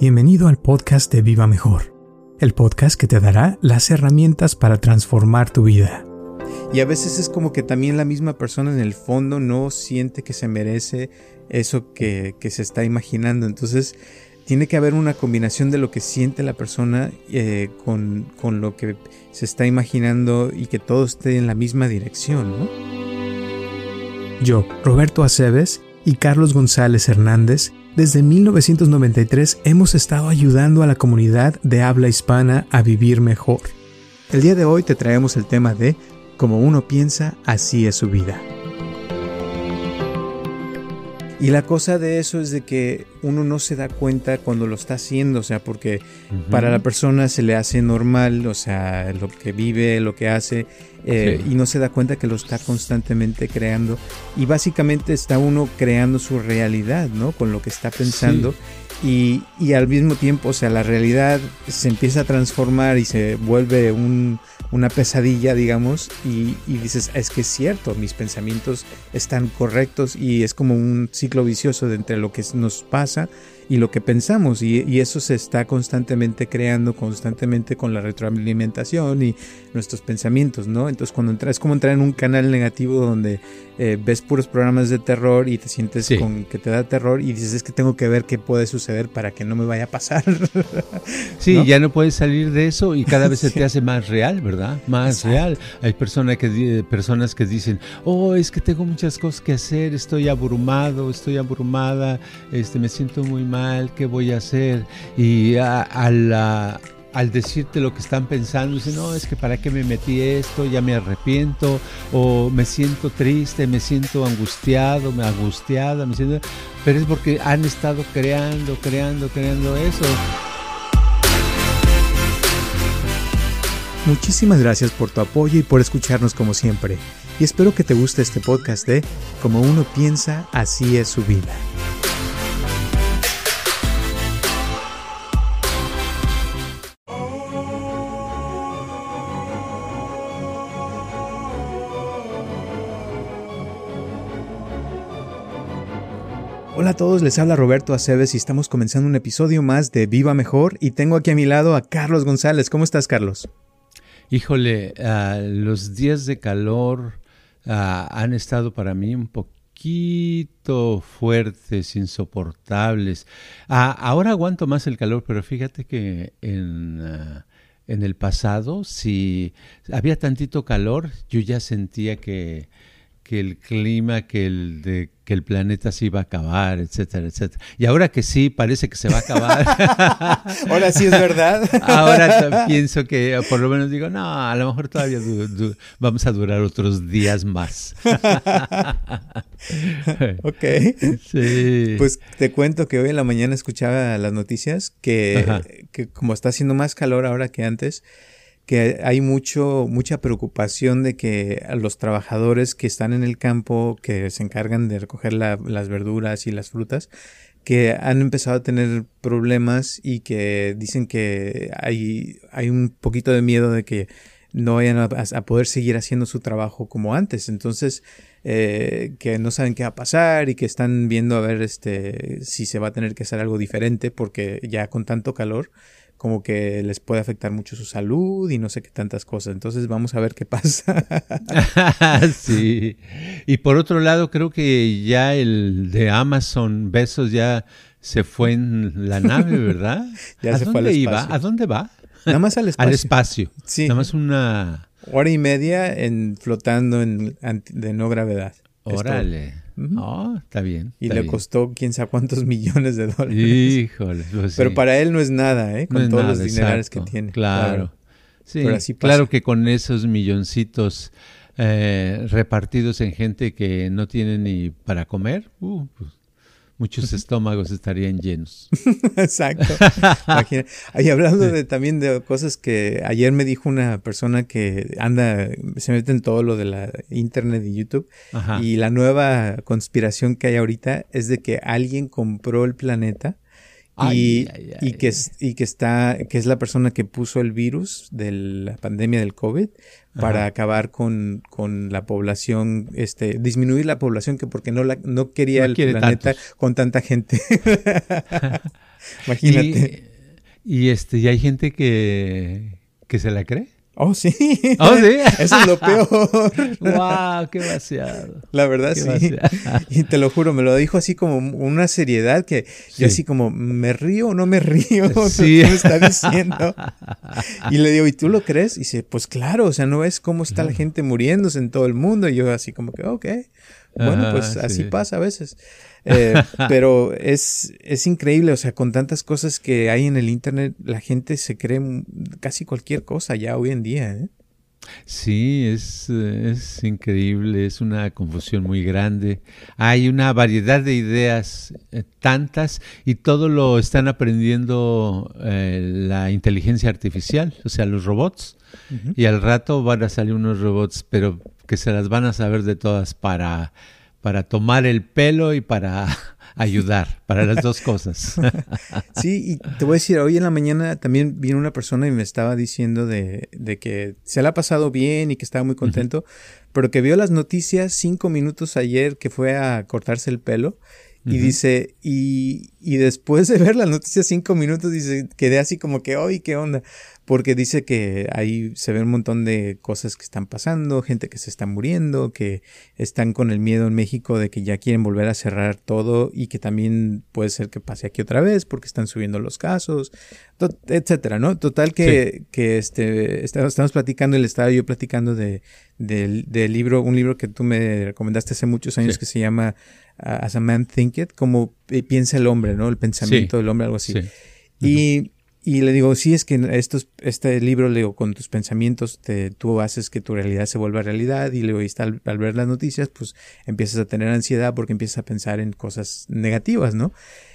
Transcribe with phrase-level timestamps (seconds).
[0.00, 1.94] Bienvenido al podcast de Viva Mejor,
[2.40, 6.04] el podcast que te dará las herramientas para transformar tu vida.
[6.72, 10.24] Y a veces es como que también la misma persona en el fondo no siente
[10.24, 11.10] que se merece
[11.48, 13.46] eso que, que se está imaginando.
[13.46, 13.94] Entonces
[14.44, 18.76] tiene que haber una combinación de lo que siente la persona eh, con, con, lo
[18.76, 18.96] que
[19.30, 22.50] se está imaginando y que todo esté en la misma dirección.
[22.50, 22.68] ¿no?
[24.42, 31.60] Yo, Roberto Aceves y Carlos González Hernández, desde 1993 hemos estado ayudando a la comunidad
[31.62, 33.60] de habla hispana a vivir mejor.
[34.32, 35.96] El día de hoy te traemos el tema de
[36.36, 38.40] Como uno piensa, así es su vida.
[41.44, 44.74] Y la cosa de eso es de que uno no se da cuenta cuando lo
[44.74, 46.00] está haciendo, o sea, porque
[46.50, 50.66] para la persona se le hace normal, o sea, lo que vive, lo que hace,
[51.04, 53.98] eh, y no se da cuenta que lo está constantemente creando.
[54.38, 57.32] Y básicamente está uno creando su realidad, ¿no?
[57.32, 58.54] Con lo que está pensando.
[59.02, 63.36] Y, y, al mismo tiempo, o sea, la realidad se empieza a transformar y se
[63.36, 64.38] vuelve un,
[64.70, 70.42] una pesadilla, digamos, y, y, dices, es que es cierto, mis pensamientos están correctos y
[70.42, 73.28] es como un ciclo vicioso de entre lo que nos pasa
[73.68, 79.22] y lo que pensamos y, y, eso se está constantemente creando constantemente con la retroalimentación
[79.22, 79.34] y
[79.72, 80.88] nuestros pensamientos, ¿no?
[80.88, 83.40] Entonces cuando entras es como entrar en un canal negativo donde
[83.76, 86.16] eh, ves puros programas de terror y te sientes sí.
[86.16, 89.08] con que te da terror y dices es que tengo que ver qué puede suceder
[89.08, 90.22] para que no me vaya a pasar.
[91.38, 91.64] sí, ¿no?
[91.64, 94.78] ya no puedes salir de eso y cada vez se te hace más real, ¿verdad?
[94.86, 95.28] Más Exacto.
[95.28, 95.58] real.
[95.82, 100.28] Hay personas que, personas que dicen, oh, es que tengo muchas cosas que hacer, estoy
[100.28, 102.20] abrumado, estoy abrumada,
[102.52, 103.53] este, me siento muy mal,
[103.94, 104.86] ¿qué voy a hacer?
[105.16, 110.20] Y al decirte lo que están pensando, dicen, no, es que para qué me metí
[110.20, 111.80] esto, ya me arrepiento,
[112.12, 116.46] o me siento triste, me siento angustiado, me angustiada, me siento...
[116.84, 120.04] Pero es porque han estado creando, creando, creando eso.
[124.06, 126.98] Muchísimas gracias por tu apoyo y por escucharnos como siempre.
[127.40, 129.02] Y espero que te guste este podcast de
[129.40, 131.54] Como uno piensa, así es su vida.
[146.84, 150.34] Hola a todos, les habla Roberto Aceves y estamos comenzando un episodio más de Viva
[150.34, 152.68] Mejor y tengo aquí a mi lado a Carlos González.
[152.68, 153.48] ¿Cómo estás, Carlos?
[154.28, 157.14] Híjole, uh, los días de calor
[157.64, 157.70] uh,
[158.10, 163.26] han estado para mí un poquito fuertes, insoportables.
[163.70, 167.00] Uh, ahora aguanto más el calor, pero fíjate que en,
[167.86, 169.54] en el pasado, si
[169.90, 172.68] había tantito calor, yo ya sentía que
[173.24, 177.64] que el clima, que el, de, que el planeta se iba a acabar, etcétera, etcétera.
[177.78, 179.66] Y ahora que sí, parece que se va a acabar.
[180.68, 181.66] ahora sí es verdad.
[181.82, 185.20] ahora pienso que, por lo menos digo, no, a lo mejor todavía
[185.98, 187.96] vamos a durar otros días más.
[190.42, 190.64] ok.
[191.26, 191.94] Sí.
[191.96, 196.50] Pues te cuento que hoy en la mañana escuchaba las noticias que, que como está
[196.50, 198.04] haciendo más calor ahora que antes,
[198.66, 204.30] que hay mucho, mucha preocupación de que los trabajadores que están en el campo, que
[204.30, 207.10] se encargan de recoger la, las verduras y las frutas,
[207.64, 213.42] que han empezado a tener problemas y que dicen que hay, hay un poquito de
[213.42, 214.08] miedo de que
[214.52, 217.48] no vayan a, a poder seguir haciendo su trabajo como antes.
[217.48, 218.02] Entonces,
[218.44, 222.44] eh, que no saben qué va a pasar y que están viendo a ver este
[222.44, 225.70] si se va a tener que hacer algo diferente porque ya con tanto calor
[226.16, 229.52] como que les puede afectar mucho su salud y no sé qué tantas cosas.
[229.52, 231.04] Entonces vamos a ver qué pasa.
[232.34, 232.96] sí.
[233.46, 237.64] Y por otro lado, creo que ya el de Amazon Besos ya
[238.00, 240.06] se fue en la nave, ¿verdad?
[240.42, 241.12] ya ¿A se dónde fue al iba?
[241.20, 241.34] espacio.
[241.34, 241.90] ¿A dónde va?
[242.26, 242.88] Nada más al espacio.
[242.88, 243.50] al espacio.
[243.64, 243.82] Sí.
[243.88, 244.88] Nada más una...
[245.12, 247.36] Hora y media en flotando en,
[247.70, 248.54] de no gravedad.
[248.84, 249.54] Órale.
[249.76, 249.98] Uh -huh.
[249.98, 250.92] Oh, está bien.
[251.00, 251.26] Y le bien.
[251.26, 253.36] costó quién sabe cuántos millones de dólares.
[253.36, 254.24] Híjole.
[254.32, 254.76] Pues Pero sí.
[254.76, 255.88] para él no es nada, ¿eh?
[255.88, 257.04] Con No todos nada, los dinerales exacto.
[257.06, 257.32] que tiene.
[257.32, 257.92] Claro.
[258.44, 259.08] Sí, Pero así pasa.
[259.14, 261.12] claro que con esos milloncitos
[261.56, 266.10] eh, repartidos en gente que no tiene ni para comer, uh, pues,
[266.78, 268.68] muchos estómagos estarían llenos.
[269.16, 269.74] Exacto.
[270.98, 275.92] y hablando de también de cosas que ayer me dijo una persona que anda, se
[275.92, 278.08] mete en todo lo de la internet y YouTube.
[278.60, 283.36] Y la nueva conspiración que hay ahorita es de que alguien compró el planeta.
[284.12, 284.48] Y,
[284.80, 288.32] y, que es, y que está, que es la persona que puso el virus de
[288.32, 289.68] la pandemia del COVID
[290.14, 295.32] para acabar con, con, la población, este, disminuir la población que porque no la, no
[295.32, 297.40] quería el planeta con tanta gente.
[299.26, 300.04] Imagínate.
[300.64, 303.73] Y, y, este, y hay gente que, que se la cree.
[303.96, 304.34] Oh, sí.
[304.78, 305.18] Oh, sí.
[305.38, 306.08] Eso es lo peor.
[306.80, 308.42] wow, qué vaciado.
[308.50, 309.36] La verdad, sí.
[309.88, 313.50] Y te lo juro, me lo dijo así como una seriedad que yo así como,
[313.50, 315.10] ¿me río o no me río?
[315.34, 315.62] Sí.
[315.62, 316.74] ¿Qué me está diciendo?
[317.70, 318.76] Y le digo, ¿y tú lo crees?
[318.76, 321.86] Y dice, pues claro, o sea, no ves cómo está la gente muriéndose en todo
[321.86, 322.28] el mundo.
[322.28, 323.26] Y yo así como que, ok.
[323.96, 325.56] Bueno, pues así pasa a veces.
[326.04, 326.34] Eh,
[326.68, 331.00] pero es, es increíble, o sea, con tantas cosas que hay en el Internet, la
[331.00, 331.80] gente se cree
[332.40, 334.10] casi cualquier cosa ya hoy en día.
[334.10, 334.28] ¿eh?
[335.04, 339.40] Sí, es, es increíble, es una confusión muy grande.
[339.76, 347.54] Hay una variedad de ideas, eh, tantas, y todo lo están aprendiendo la inteligencia artificial,
[347.64, 348.56] o sea, los robots.
[349.14, 352.64] Y al rato van a salir unos robots, pero que se las van a saber
[352.64, 353.72] de todas para,
[354.20, 356.08] para tomar el pelo y para
[356.56, 358.36] ayudar, para las dos cosas.
[359.20, 362.10] sí, y te voy a decir, hoy en la mañana también vino una persona y
[362.10, 365.74] me estaba diciendo de, de que se le ha pasado bien y que estaba muy
[365.74, 366.24] contento,
[366.72, 370.78] pero que vio las noticias cinco minutos ayer que fue a cortarse el pelo.
[371.26, 376.02] Y dice, y, y después de ver las noticias cinco minutos, dice, quedé así como
[376.02, 376.82] que, oye, ¿qué onda?
[377.24, 381.38] Porque dice que ahí se ve un montón de cosas que están pasando, gente que
[381.38, 382.62] se está muriendo, que
[382.96, 386.48] están con el miedo en México de que ya quieren volver a cerrar todo y
[386.48, 390.12] que también puede ser que pase aquí otra vez porque están subiendo los casos,
[390.86, 391.56] etcétera, ¿no?
[391.58, 395.62] Total que, que este, estamos platicando, el estaba yo platicando de,
[395.98, 399.74] del, libro, un libro que tú me recomendaste hace muchos años que se llama
[400.18, 401.74] uh, As a Man Thinketh, como
[402.06, 402.88] piensa el hombre, ¿no?
[402.88, 404.14] El pensamiento del hombre, algo así.
[404.80, 405.30] Y
[405.66, 409.50] y le digo, sí, es que estos, este libro, le digo, con tus pensamientos, te,
[409.50, 411.52] tú haces que tu realidad se vuelva realidad.
[411.52, 413.34] Y luego, está, al, ver las noticias, pues
[413.64, 417.12] empiezas a tener ansiedad porque empiezas a pensar en cosas negativas, ¿no?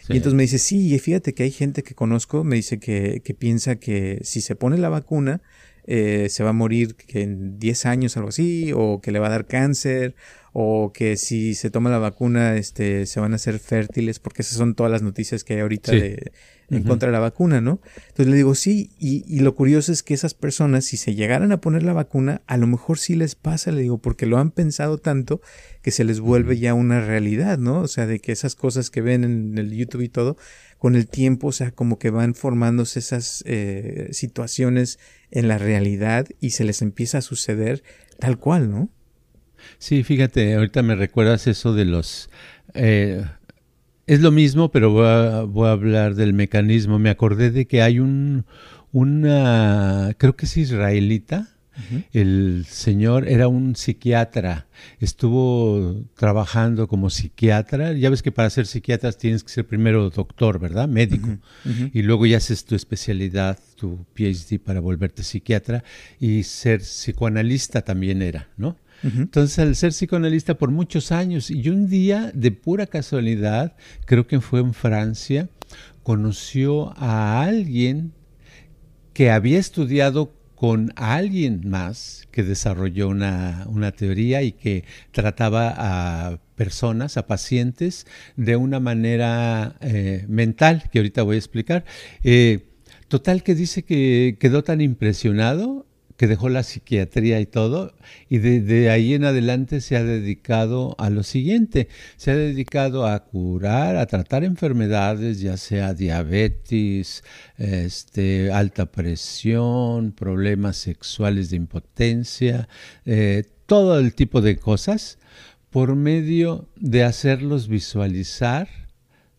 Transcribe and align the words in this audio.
Y 0.08 0.18
entonces 0.18 0.34
me 0.34 0.42
dice, 0.42 0.58
sí, 0.58 0.92
y 0.92 0.98
fíjate 0.98 1.36
que 1.36 1.44
hay 1.44 1.52
gente 1.52 1.84
que 1.84 1.94
conozco, 1.94 2.44
me 2.44 2.56
dice 2.56 2.80
que, 2.80 3.22
que 3.24 3.36
piensa 3.36 3.76
que 3.76 4.22
si 4.24 4.42
se 4.42 4.56
pone 4.56 4.80
la 4.80 4.90
vacuna, 4.90 5.44
eh, 5.86 6.30
se 6.30 6.44
va 6.44 6.50
a 6.50 6.54
morir 6.54 6.96
que 6.96 7.22
en 7.22 7.60
10 7.60 7.86
años, 7.86 8.18
algo 8.18 8.30
así, 8.30 8.72
o 8.76 9.02
que 9.02 9.12
le 9.12 9.20
va 9.20 9.28
a 9.28 9.32
dar 9.32 9.46
cáncer, 9.46 10.16
o 10.52 10.92
que 10.94 11.16
si 11.16 11.54
se 11.54 11.70
toma 11.70 11.92
la 11.92 12.00
vacuna, 12.00 12.56
este, 12.56 13.06
se 13.06 13.20
van 13.20 13.34
a 13.34 13.36
hacer 13.36 13.60
fértiles, 13.60 14.18
porque 14.18 14.42
esas 14.42 14.58
son 14.58 14.74
todas 14.74 14.92
las 14.92 15.04
noticias 15.04 15.44
que 15.44 15.54
hay 15.54 15.60
ahorita 15.60 15.92
de 15.92 16.32
en 16.70 16.84
contra 16.84 17.08
de 17.08 17.14
la 17.14 17.20
vacuna, 17.20 17.62
¿no? 17.62 17.80
Entonces 17.96 18.28
le 18.28 18.36
digo, 18.36 18.56
sí, 18.56 18.92
y, 19.00 19.24
y, 19.28 19.40
lo 19.40 19.56
curioso 19.56 19.92
es 19.92 20.04
que 20.04 20.14
esas 20.14 20.34
personas, 20.34 20.86
si 20.86 20.98
se 20.98 21.16
llegaran 21.16 21.52
a 21.52 21.62
poner 21.62 21.84
la 21.84 21.94
vacuna, 21.94 22.42
a 22.48 22.58
lo 22.58 22.68
mejor 22.68 23.00
sí 23.00 23.16
les 23.16 23.36
pasa, 23.36 23.72
le 23.72 23.82
digo, 23.82 23.98
porque 23.98 24.26
lo 24.26 24.38
han 24.38 24.52
pensado 24.52 24.98
tanto 24.98 25.42
que 25.82 25.92
se 25.92 26.04
les 26.04 26.20
vuelve 26.20 26.60
ya 26.60 26.74
una 26.74 27.02
realidad, 27.02 27.58
¿no? 27.58 27.82
O 27.82 27.88
sea, 27.88 28.06
de 28.06 28.20
que 28.20 28.32
esas 28.32 28.56
cosas 28.56 28.90
que 28.90 29.02
ven 29.02 29.24
en 29.24 29.58
el 29.58 29.72
YouTube 29.72 30.02
y 30.02 30.10
todo, 30.10 30.38
con 30.78 30.96
el 30.96 31.08
tiempo, 31.08 31.48
o 31.48 31.52
sea, 31.52 31.72
como 31.72 32.00
que 32.00 32.10
van 32.10 32.36
formándose 32.36 33.00
esas 33.00 33.44
eh, 33.46 34.10
situaciones 34.12 35.00
en 35.32 35.48
la 35.48 35.58
realidad 35.58 36.28
y 36.40 36.52
se 36.52 36.64
les 36.64 36.82
empieza 36.82 37.20
a 37.20 37.22
suceder 37.22 37.84
tal 38.20 38.38
cual, 38.38 38.72
¿no? 38.72 38.90
Sí, 39.78 40.04
fíjate, 40.04 40.56
ahorita 40.56 40.84
me 40.84 40.96
recuerdas 40.96 41.48
eso 41.48 41.74
de 41.74 41.86
los... 41.86 42.30
Eh, 42.74 43.26
es 44.10 44.22
lo 44.22 44.32
mismo, 44.32 44.72
pero 44.72 44.92
voy 44.92 45.68
a, 45.68 45.72
hablar 45.72 46.16
del 46.16 46.34
mecanismo. 46.34 46.98
Me 46.98 47.12
acordé 47.12 47.52
de 47.52 47.68
que 47.68 47.84
hay 47.84 48.00
un, 48.00 48.44
una, 48.92 50.16
creo 50.18 50.36
que 50.36 50.48
es 50.48 50.58
israelita, 50.58 51.48
el 52.12 52.66
señor 52.68 53.30
era 53.30 53.48
un 53.48 53.76
psiquiatra, 53.76 54.68
estuvo 55.00 56.04
trabajando 56.16 56.88
como 56.88 57.12
psiquiatra. 57.12 57.94
Ya 57.94 58.10
ves 58.10 58.24
que 58.24 58.32
para 58.32 58.50
ser 58.50 58.66
psiquiatra 58.66 59.12
tienes 59.12 59.44
que 59.44 59.52
ser 59.52 59.68
primero 59.68 60.10
doctor, 60.10 60.60
¿verdad? 60.60 60.88
Médico. 60.88 61.38
Y 61.94 62.02
luego 62.02 62.26
ya 62.26 62.38
haces 62.38 62.66
tu 62.66 62.74
especialidad, 62.76 63.60
tu 63.76 64.06
PhD 64.16 64.60
para 64.60 64.80
volverte 64.80 65.22
psiquiatra. 65.22 65.84
Y 66.20 66.44
ser 66.44 66.80
psicoanalista 66.82 67.84
también 67.84 68.24
era, 68.24 68.50
¿no? 68.58 68.76
Entonces, 69.04 69.60
al 69.60 69.76
ser 69.76 69.92
psicoanalista 69.92 70.58
por 70.58 70.72
muchos 70.72 71.12
años, 71.12 71.50
y 71.52 71.70
un 71.70 71.88
día, 71.88 72.32
de 72.34 72.52
pura 72.52 72.88
casualidad, 72.88 73.76
creo 74.06 74.28
que 74.28 74.42
fue 74.42 74.60
en 74.60 74.74
Francia, 74.74 75.50
conoció 76.04 76.94
a 76.98 77.44
alguien 77.44 78.14
que 79.14 79.32
había 79.32 79.60
estudiado 79.60 80.34
con 80.56 80.92
alguien 80.98 81.62
más 81.70 82.28
que 82.32 82.44
desarrolló 82.44 83.08
una, 83.08 83.94
teoría 83.96 84.42
y 84.42 84.52
que 84.52 84.84
trataba 85.12 85.74
a 85.78 86.40
personas, 86.56 87.16
a 87.16 87.28
pacientes, 87.28 88.06
de 88.36 88.58
una 88.58 88.82
manera 88.82 89.78
eh, 89.80 90.26
mental, 90.28 90.90
que 90.92 91.00
ahorita 91.00 91.24
voy 91.24 91.36
a 91.36 91.40
explicar. 91.40 91.86
Eh, 92.24 92.68
total 93.08 93.42
que 93.44 93.56
dice 93.56 93.84
que 93.84 94.36
quedó 94.38 94.64
tan 94.64 94.82
impresionado 94.82 95.86
que 96.20 96.28
dejó 96.28 96.50
la 96.50 96.64
psiquiatría 96.64 97.40
y 97.40 97.46
todo, 97.46 97.94
y 98.28 98.40
de, 98.40 98.90
ahí 98.90 99.14
en 99.14 99.24
adelante 99.24 99.80
se 99.80 99.96
ha 99.96 100.04
dedicado 100.04 100.94
a 100.98 101.10
lo 101.10 101.24
siguiente, 101.24 101.88
se 102.18 102.32
ha 102.32 102.36
dedicado 102.36 103.08
a 103.08 103.24
curar, 103.24 103.96
a 103.96 104.06
tratar 104.06 104.44
enfermedades, 104.44 105.40
ya 105.40 105.56
sea 105.56 105.94
diabetes, 105.94 107.24
este, 107.58 108.52
alta 108.52 108.88
presión, 108.88 110.12
problemas 110.12 110.76
sexuales 110.76 111.52
de 111.52 111.56
impotencia, 111.56 112.68
eh, 113.06 113.46
todo 113.66 113.98
el 113.98 114.14
tipo 114.14 114.42
de 114.42 114.58
cosas, 114.58 115.20
por 115.70 115.96
medio 115.96 116.68
de 116.76 117.06
hacerlos 117.06 117.70
visualizar, 117.70 118.68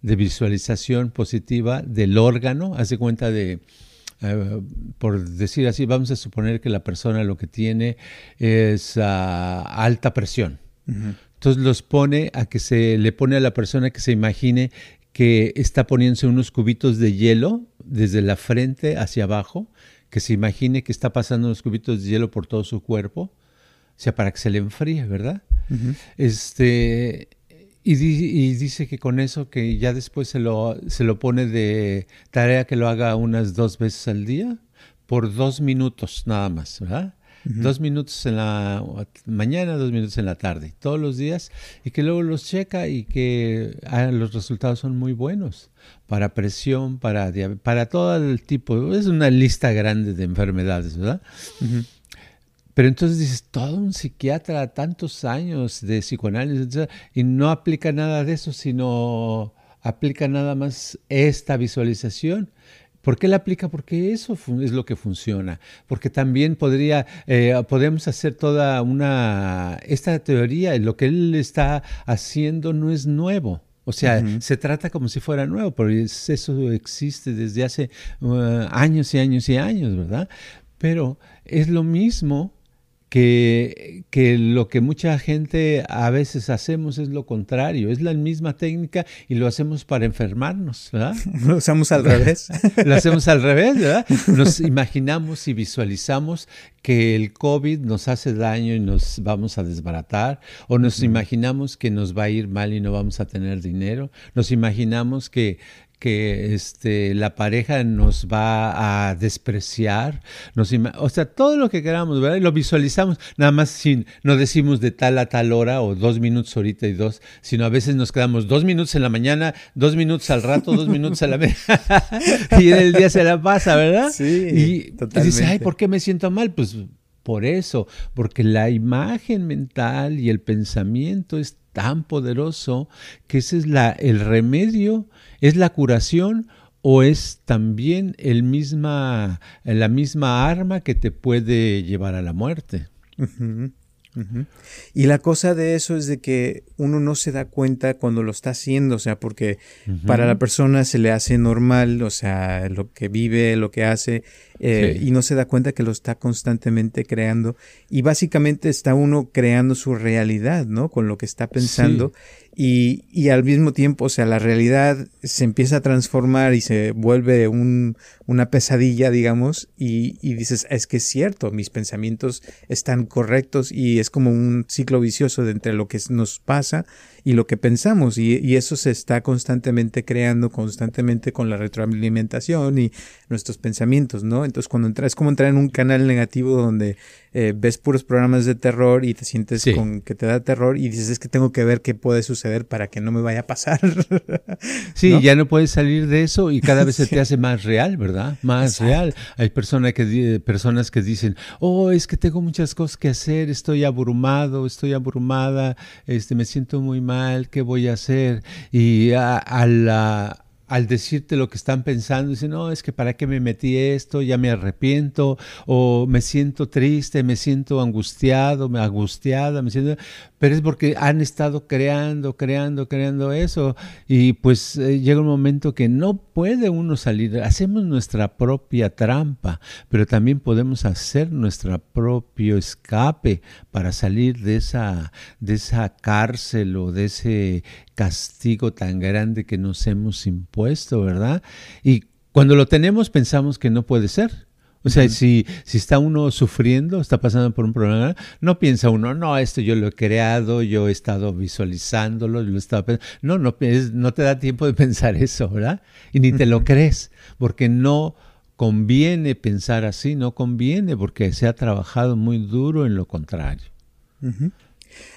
de 0.00 0.16
visualización 0.16 1.10
positiva 1.10 1.82
del 1.82 2.16
órgano, 2.16 2.74
hace 2.74 2.96
cuenta 2.96 3.30
de 3.30 3.60
eh, 4.22 4.60
por 4.98 5.28
decir 5.28 5.66
así, 5.68 5.86
vamos 5.86 6.10
a 6.10 6.16
suponer 6.16 6.60
que 6.60 6.70
la 6.70 6.84
persona 6.84 7.24
lo 7.24 7.36
que 7.36 7.46
tiene 7.46 7.96
es 8.38 8.96
ah, 8.96 9.62
alta 9.62 10.14
presión. 10.14 10.58
Entonces 10.86 11.62
los 11.62 11.82
pone 11.82 12.32
a 12.34 12.46
que 12.46 12.58
se 12.58 12.98
le 12.98 13.12
pone 13.12 13.36
a 13.36 13.40
la 13.40 13.54
persona 13.54 13.90
que 13.90 14.00
se 14.00 14.10
imagine 14.10 14.72
que 15.12 15.52
está 15.54 15.86
poniéndose 15.86 16.26
unos 16.26 16.50
cubitos 16.50 16.98
de 16.98 17.12
hielo 17.12 17.62
desde 17.84 18.22
la 18.22 18.34
frente 18.34 18.96
hacia 18.96 19.24
abajo, 19.24 19.70
que 20.08 20.18
se 20.18 20.32
imagine 20.32 20.82
que 20.82 20.90
está 20.90 21.12
pasando 21.12 21.46
unos 21.46 21.62
cubitos 21.62 22.02
de 22.02 22.10
hielo 22.10 22.32
por 22.32 22.48
todo 22.48 22.64
su 22.64 22.80
cuerpo, 22.82 23.32
sea, 24.00 24.14
para 24.14 24.32
que 24.32 24.38
se 24.38 24.48
le 24.48 24.58
enfríe, 24.58 25.06
¿verdad? 25.06 25.42
Este, 26.16 27.28
y, 27.82 28.54
dice 28.54 28.86
que 28.86 28.98
con 28.98 29.20
eso, 29.20 29.48
que 29.48 29.78
ya 29.78 29.94
después 29.94 30.28
se 30.28 30.38
lo, 30.38 30.78
se 30.88 31.04
lo 31.04 31.18
pone 31.18 31.46
de 31.46 32.06
tarea 32.30 32.66
que 32.66 32.76
lo 32.76 32.88
haga 32.88 33.16
unas 33.16 33.54
dos 33.54 33.78
veces 33.78 34.06
al 34.08 34.26
día, 34.26 34.58
por 35.06 35.34
dos 35.34 35.60
minutos 35.60 36.24
nada 36.26 36.48
más, 36.50 36.80
¿verdad? 36.80 37.14
Dos 37.42 37.80
minutos 37.80 38.26
en 38.26 38.36
la 38.36 38.84
mañana, 39.24 39.76
dos 39.76 39.92
minutos 39.92 40.18
en 40.18 40.26
la 40.26 40.34
tarde, 40.34 40.74
todos 40.78 41.00
los 41.00 41.16
días, 41.16 41.50
y 41.84 41.90
que 41.90 42.02
luego 42.02 42.20
los 42.20 42.44
checa 42.44 42.86
y 42.86 43.04
que 43.04 43.78
ah, 43.86 44.10
los 44.12 44.34
resultados 44.34 44.80
son 44.80 44.98
muy 44.98 45.14
buenos 45.14 45.70
para 46.06 46.34
presión, 46.34 46.98
para, 46.98 47.32
para 47.62 47.86
todo 47.86 48.16
el 48.16 48.42
tipo, 48.42 48.94
es 48.94 49.06
una 49.06 49.30
lista 49.30 49.72
grande 49.72 50.12
de 50.12 50.24
enfermedades, 50.24 50.98
¿verdad? 50.98 51.22
Pero 52.74 52.88
entonces 52.88 53.18
dices, 53.18 53.44
todo 53.50 53.76
un 53.76 53.92
psiquiatra, 53.92 54.66
tantos 54.68 55.24
años 55.24 55.80
de 55.80 56.00
psicoanálisis, 56.00 56.88
y 57.12 57.24
no 57.24 57.50
aplica 57.50 57.92
nada 57.92 58.24
de 58.24 58.32
eso, 58.32 58.52
sino 58.52 59.54
aplica 59.82 60.28
nada 60.28 60.54
más 60.54 60.98
esta 61.08 61.56
visualización. 61.56 62.50
¿Por 63.02 63.18
qué 63.18 63.28
la 63.28 63.36
aplica? 63.36 63.68
Porque 63.68 64.12
eso 64.12 64.36
es 64.60 64.72
lo 64.72 64.84
que 64.84 64.94
funciona. 64.94 65.58
Porque 65.86 66.10
también 66.10 66.54
podría, 66.54 67.06
eh, 67.26 67.54
podemos 67.68 68.06
hacer 68.08 68.34
toda 68.34 68.82
una, 68.82 69.78
esta 69.86 70.18
teoría, 70.18 70.76
lo 70.78 70.96
que 70.96 71.06
él 71.06 71.34
está 71.34 71.82
haciendo 72.04 72.72
no 72.72 72.90
es 72.90 73.06
nuevo. 73.06 73.62
O 73.84 73.92
sea, 73.92 74.22
se 74.40 74.56
trata 74.56 74.90
como 74.90 75.08
si 75.08 75.18
fuera 75.18 75.46
nuevo, 75.46 75.72
porque 75.72 76.02
eso 76.02 76.70
existe 76.70 77.32
desde 77.32 77.64
hace 77.64 77.90
uh, 78.20 78.66
años 78.70 79.12
y 79.14 79.18
años 79.18 79.48
y 79.48 79.56
años, 79.56 79.96
¿verdad? 79.96 80.28
Pero 80.78 81.18
es 81.44 81.68
lo 81.68 81.82
mismo 81.82 82.54
que, 83.10 84.04
que, 84.10 84.38
lo 84.38 84.68
que 84.68 84.80
mucha 84.80 85.18
gente 85.18 85.84
a 85.88 86.08
veces 86.10 86.48
hacemos 86.48 86.96
es 86.98 87.08
lo 87.08 87.26
contrario, 87.26 87.90
es 87.90 88.00
la 88.00 88.14
misma 88.14 88.56
técnica 88.56 89.04
y 89.28 89.34
lo 89.34 89.48
hacemos 89.48 89.84
para 89.84 90.04
enfermarnos, 90.06 90.90
¿verdad? 90.92 91.16
Lo 91.44 91.56
usamos 91.56 91.90
al 91.90 92.04
revés. 92.04 92.48
lo 92.86 92.94
hacemos 92.94 93.26
al 93.26 93.42
revés, 93.42 93.78
¿verdad? 93.78 94.06
Nos 94.28 94.60
imaginamos 94.60 95.48
y 95.48 95.54
visualizamos 95.54 96.48
que 96.82 97.16
el 97.16 97.32
COVID 97.32 97.80
nos 97.80 98.06
hace 98.06 98.32
daño 98.32 98.74
y 98.74 98.80
nos 98.80 99.20
vamos 99.22 99.58
a 99.58 99.64
desbaratar, 99.64 100.40
o 100.68 100.78
nos 100.78 101.02
imaginamos 101.02 101.76
que 101.76 101.90
nos 101.90 102.16
va 102.16 102.24
a 102.24 102.30
ir 102.30 102.46
mal 102.46 102.72
y 102.72 102.80
no 102.80 102.92
vamos 102.92 103.18
a 103.18 103.26
tener 103.26 103.60
dinero, 103.60 104.10
nos 104.34 104.52
imaginamos 104.52 105.30
que, 105.30 105.58
que 106.00 106.54
este, 106.54 107.14
la 107.14 107.34
pareja 107.34 107.84
nos 107.84 108.26
va 108.26 109.08
a 109.08 109.14
despreciar, 109.14 110.22
nos 110.54 110.72
o 110.96 111.08
sea, 111.10 111.26
todo 111.26 111.58
lo 111.58 111.68
que 111.68 111.82
queramos, 111.82 112.20
¿verdad? 112.22 112.40
lo 112.40 112.52
visualizamos, 112.52 113.18
nada 113.36 113.52
más 113.52 113.68
sin, 113.68 114.06
no 114.22 114.36
decimos 114.36 114.80
de 114.80 114.92
tal 114.92 115.18
a 115.18 115.26
tal 115.26 115.52
hora 115.52 115.82
o 115.82 115.94
dos 115.94 116.18
minutos 116.18 116.56
ahorita 116.56 116.86
y 116.86 116.94
dos, 116.94 117.20
sino 117.42 117.66
a 117.66 117.68
veces 117.68 117.96
nos 117.96 118.12
quedamos 118.12 118.48
dos 118.48 118.64
minutos 118.64 118.94
en 118.94 119.02
la 119.02 119.10
mañana, 119.10 119.54
dos 119.74 119.94
minutos 119.94 120.30
al 120.30 120.42
rato, 120.42 120.72
dos 120.74 120.88
minutos 120.88 121.22
a 121.22 121.26
la 121.26 121.38
media, 121.38 121.54
y 122.58 122.72
en 122.72 122.78
el 122.78 122.92
día 122.94 123.10
se 123.10 123.22
la 123.22 123.40
pasa, 123.40 123.76
¿verdad? 123.76 124.10
Sí, 124.10 124.24
y, 124.24 125.18
y 125.18 125.20
dice, 125.22 125.44
ay, 125.44 125.58
¿por 125.58 125.76
qué 125.76 125.86
me 125.86 126.00
siento 126.00 126.30
mal? 126.30 126.54
Pues 126.54 126.76
por 127.22 127.44
eso, 127.44 127.86
porque 128.14 128.42
la 128.42 128.70
imagen 128.70 129.46
mental 129.46 130.18
y 130.18 130.30
el 130.30 130.40
pensamiento 130.40 131.38
es 131.38 131.58
tan 131.72 132.04
poderoso 132.04 132.88
que 133.26 133.38
ese 133.38 133.58
es 133.58 133.66
la, 133.66 133.90
el 133.90 134.20
remedio, 134.20 135.06
es 135.40 135.56
la 135.56 135.70
curación 135.70 136.48
o 136.82 137.02
es 137.02 137.40
también 137.44 138.14
el 138.18 138.42
misma, 138.42 139.40
la 139.64 139.88
misma 139.88 140.48
arma 140.48 140.80
que 140.80 140.94
te 140.94 141.10
puede 141.10 141.82
llevar 141.82 142.14
a 142.14 142.22
la 142.22 142.32
muerte. 142.32 142.88
Y 144.92 145.06
la 145.06 145.18
cosa 145.18 145.54
de 145.54 145.76
eso 145.76 145.96
es 145.96 146.06
de 146.06 146.18
que 146.18 146.64
uno 146.76 146.98
no 146.98 147.14
se 147.14 147.30
da 147.30 147.44
cuenta 147.44 147.94
cuando 147.94 148.22
lo 148.22 148.32
está 148.32 148.50
haciendo, 148.50 148.96
o 148.96 148.98
sea, 148.98 149.20
porque 149.20 149.58
para 150.04 150.26
la 150.26 150.38
persona 150.38 150.84
se 150.84 150.98
le 150.98 151.12
hace 151.12 151.38
normal, 151.38 152.02
o 152.02 152.10
sea, 152.10 152.68
lo 152.68 152.92
que 152.92 153.08
vive, 153.08 153.54
lo 153.56 153.70
que 153.70 153.84
hace, 153.84 154.24
eh, 154.58 154.98
y 155.00 155.12
no 155.12 155.22
se 155.22 155.36
da 155.36 155.46
cuenta 155.46 155.72
que 155.72 155.84
lo 155.84 155.92
está 155.92 156.16
constantemente 156.16 157.04
creando. 157.04 157.56
Y 157.88 158.02
básicamente 158.02 158.68
está 158.68 158.94
uno 158.94 159.30
creando 159.32 159.74
su 159.76 159.94
realidad, 159.94 160.66
¿no? 160.66 160.88
Con 160.88 161.06
lo 161.06 161.16
que 161.16 161.26
está 161.26 161.46
pensando. 161.46 162.12
Y, 162.62 163.06
y, 163.10 163.30
al 163.30 163.42
mismo 163.42 163.72
tiempo, 163.72 164.04
o 164.04 164.08
sea, 164.10 164.26
la 164.26 164.38
realidad 164.38 165.08
se 165.22 165.44
empieza 165.44 165.76
a 165.76 165.80
transformar 165.80 166.52
y 166.52 166.60
se 166.60 166.90
vuelve 166.90 167.48
un, 167.48 167.96
una 168.26 168.50
pesadilla, 168.50 169.10
digamos, 169.10 169.70
y, 169.78 170.18
y, 170.20 170.34
dices, 170.34 170.66
es 170.68 170.86
que 170.86 170.98
es 170.98 171.04
cierto, 171.04 171.52
mis 171.52 171.70
pensamientos 171.70 172.42
están 172.68 173.06
correctos 173.06 173.72
y 173.72 173.98
es 173.98 174.10
como 174.10 174.28
un 174.30 174.66
ciclo 174.68 175.00
vicioso 175.00 175.42
de 175.42 175.52
entre 175.52 175.72
lo 175.72 175.88
que 175.88 175.98
nos 176.10 176.38
pasa 176.38 176.84
y 177.24 177.32
lo 177.32 177.46
que 177.46 177.56
pensamos 177.56 178.18
y, 178.18 178.38
y, 178.38 178.56
eso 178.56 178.76
se 178.76 178.90
está 178.90 179.22
constantemente 179.22 180.04
creando 180.04 180.50
constantemente 180.50 181.32
con 181.32 181.48
la 181.48 181.56
retroalimentación 181.56 182.78
y 182.78 182.92
nuestros 183.30 183.56
pensamientos, 183.56 184.22
¿no? 184.22 184.44
Entonces 184.44 184.68
cuando 184.68 184.88
entras, 184.88 185.12
es 185.12 185.14
como 185.14 185.30
entrar 185.30 185.48
en 185.48 185.56
un 185.56 185.70
canal 185.70 186.06
negativo 186.06 186.60
donde 186.60 186.98
eh, 187.32 187.52
ves 187.56 187.78
puros 187.78 188.02
programas 188.02 188.44
de 188.44 188.56
terror 188.56 189.04
y 189.04 189.14
te 189.14 189.24
sientes 189.24 189.64
con 189.74 190.00
que 190.00 190.14
te 190.14 190.26
da 190.26 190.40
terror 190.40 190.76
y 190.76 190.88
dices 190.88 191.10
es 191.10 191.18
que 191.18 191.28
tengo 191.28 191.52
que 191.52 191.64
ver 191.64 191.80
qué 191.80 191.94
puede 191.94 192.22
suceder 192.22 192.66
para 192.66 192.88
que 192.88 193.00
no 193.00 193.12
me 193.12 193.20
vaya 193.20 193.40
a 193.40 193.46
pasar. 193.46 193.80
sí, 194.94 195.20
ya 195.22 195.36
no 195.36 195.46
puedes 195.46 195.70
salir 195.70 196.08
de 196.08 196.24
eso 196.24 196.50
y 196.50 196.60
cada 196.60 196.84
vez 196.84 196.96
se 196.96 197.06
te 197.08 197.20
hace 197.20 197.36
más 197.36 197.62
real, 197.62 197.96
¿verdad? 197.96 198.36
Más 198.42 198.80
real. 198.80 199.14
Hay 199.36 199.50
personas 199.50 199.92
que, 199.94 200.40
personas 200.44 200.90
que 200.90 201.02
dicen, 201.02 201.36
oh, 201.60 201.90
es 201.90 202.06
que 202.06 202.16
tengo 202.16 202.40
muchas 202.40 202.74
cosas 202.74 202.96
que 202.96 203.08
hacer, 203.08 203.48
estoy 203.48 203.84
abrumado, 203.84 204.66
estoy 204.66 204.92
abrumada, 204.92 205.76
este, 206.06 206.34
me 206.34 206.44
siento 206.44 206.80
muy 206.80 207.00
mal, 207.00 207.48
¿qué 207.48 207.62
voy 207.62 207.88
a 207.88 207.92
hacer? 207.92 208.42
Y 208.72 209.12
a, 209.12 209.66
la 209.66 210.44
al 210.70 210.86
decirte 210.86 211.34
lo 211.34 211.48
que 211.48 211.56
están 211.56 211.82
pensando, 211.82 212.30
dicen, 212.30 212.50
no, 212.50 212.70
es 212.70 212.84
que 212.84 212.92
para 212.92 213.14
qué 213.14 213.26
me 213.26 213.40
metí 213.40 213.76
esto, 213.76 214.22
ya 214.22 214.38
me 214.38 214.50
arrepiento, 214.50 215.36
o 215.66 216.06
me 216.08 216.20
siento 216.20 216.68
triste, 216.68 217.24
me 217.24 217.34
siento 217.34 217.80
angustiado, 217.80 218.68
me 218.68 218.78
angustiada, 218.78 219.62
me 219.62 219.72
siento 219.72 219.96
pero 220.40 220.54
es 220.54 220.62
porque 220.62 220.94
han 220.98 221.20
estado 221.20 221.66
creando, 221.66 222.34
creando, 222.34 222.88
creando 222.88 223.30
eso. 223.30 223.76
Y 224.08 224.32
pues 224.32 224.74
eh, 224.78 224.98
llega 224.98 225.20
un 225.20 225.26
momento 225.26 225.74
que 225.74 225.90
no 225.90 226.16
puede 226.16 226.70
uno 226.70 226.96
salir, 226.96 227.42
hacemos 227.42 227.84
nuestra 227.84 228.38
propia 228.38 228.88
trampa, 228.96 229.60
pero 229.90 230.06
también 230.06 230.40
podemos 230.40 230.86
hacer 230.86 231.30
nuestro 231.30 231.78
propio 231.78 232.56
escape 232.56 233.42
para 233.70 233.92
salir 233.92 234.38
de 234.38 234.56
esa, 234.56 235.12
de 235.40 235.54
esa 235.54 235.90
cárcel 235.90 236.74
o 236.78 236.90
de 236.90 237.04
ese 237.04 237.62
castigo 237.94 238.72
tan 238.72 238.98
grande 238.98 239.44
que 239.44 239.58
nos 239.58 239.86
hemos 239.86 240.26
impuesto, 240.26 240.59
¿verdad? 241.02 241.42
Y 241.82 242.04
cuando 242.32 242.56
lo 242.56 242.66
tenemos 242.66 243.10
pensamos 243.10 243.58
que 243.58 243.70
no 243.70 243.86
puede 243.86 244.08
ser, 244.08 244.46
o 244.82 244.88
sea, 244.88 245.06
si, 245.10 245.46
si 245.64 245.76
está 245.76 245.98
uno 245.98 246.30
sufriendo, 246.30 247.00
está 247.00 247.20
pasando 247.20 247.52
por 247.52 247.66
un 247.66 247.74
problema, 247.74 248.16
no 248.40 248.58
piensa 248.58 248.88
uno, 248.88 249.14
no, 249.14 249.36
esto 249.36 249.60
yo 249.60 249.74
lo 249.74 249.88
he 249.88 249.92
creado, 249.92 250.62
yo 250.62 250.88
he 250.88 250.92
estado 250.92 251.34
visualizándolo, 251.34 252.42
lo 252.42 252.54
he 252.54 252.58
estado 252.58 252.98
No, 253.20 253.36
no, 253.36 253.56
no 253.92 254.14
te 254.14 254.22
da 254.22 254.38
tiempo 254.38 254.66
de 254.66 254.72
pensar 254.74 255.16
eso, 255.16 255.50
¿verdad? 255.50 255.82
Y 256.12 256.20
ni 256.20 256.32
te 256.32 256.46
lo 256.46 256.64
crees, 256.64 257.10
porque 257.36 257.68
no 257.68 258.14
conviene 258.56 259.34
pensar 259.34 259.84
así, 259.84 260.14
no 260.14 260.34
conviene, 260.34 260.96
porque 260.96 261.32
se 261.32 261.46
ha 261.46 261.54
trabajado 261.54 262.16
muy 262.16 262.38
duro 262.38 262.86
en 262.86 262.94
lo 262.94 263.06
contrario. 263.06 263.68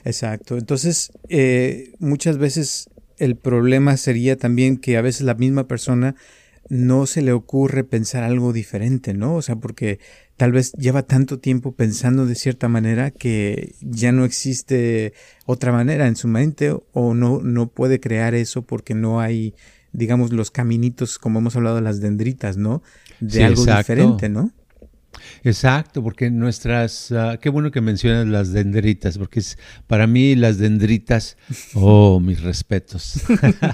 Exacto. 0.03 0.57
Entonces, 0.57 1.12
eh, 1.29 1.93
muchas 2.00 2.38
veces 2.38 2.89
el 3.24 3.36
problema 3.36 3.98
sería 3.98 4.38
también 4.38 4.77
que 4.77 4.98
a 4.98 5.01
veces 5.01 5.22
la 5.22 5.36
misma 5.36 5.68
persona 5.68 6.15
no 6.70 7.06
se 7.06 7.22
le 7.22 7.34
ocurre 7.34 7.84
pensar 7.84 8.24
algo 8.24 8.53
diferente, 8.53 9.13
¿no? 9.13 9.36
O 9.36 9.42
sea, 9.42 9.58
porque 9.58 10.00
tal 10.38 10.51
vez 10.51 10.72
lleva 10.74 11.03
tanto 11.03 11.39
tiempo 11.39 11.74
pensando 11.74 12.25
de 12.25 12.36
cierta 12.36 12.70
manera 12.70 13.12
que 13.12 13.75
ya 13.82 14.12
no 14.12 14.25
existe 14.25 15.13
otra 15.46 15.72
manera 15.72 16.08
en 16.08 16.15
su 16.15 16.27
mente 16.27 16.75
o 16.94 17.13
no, 17.13 17.42
no 17.42 17.68
puede 17.68 18.00
crear 18.00 18.34
eso 18.34 18.63
porque 18.63 18.96
no 18.96 19.20
hay, 19.20 19.53
digamos, 19.92 20.32
los 20.32 20.51
caminitos, 20.51 21.20
como 21.20 21.39
hemos 21.39 21.56
hablado 21.56 21.82
las 21.82 22.00
dendritas, 22.00 22.58
¿no? 22.58 22.82
De 23.20 23.44
algo 23.44 23.65
diferente, 23.65 24.30
¿no? 24.30 24.51
Exacto, 25.44 26.03
porque 26.03 26.30
nuestras, 26.30 27.12
ah, 27.12 27.38
qué 27.42 27.50
bueno 27.50 27.72
que 27.72 27.82
mencionas 27.82 28.27
las 28.27 28.53
dendritas, 28.53 29.18
porque 29.18 29.39
es, 29.39 29.58
para 29.88 30.08
mí 30.08 30.36
las 30.36 30.58
dendritas, 30.58 31.38
oh, 31.74 32.20
mis 32.20 32.42
respetos, 32.42 33.22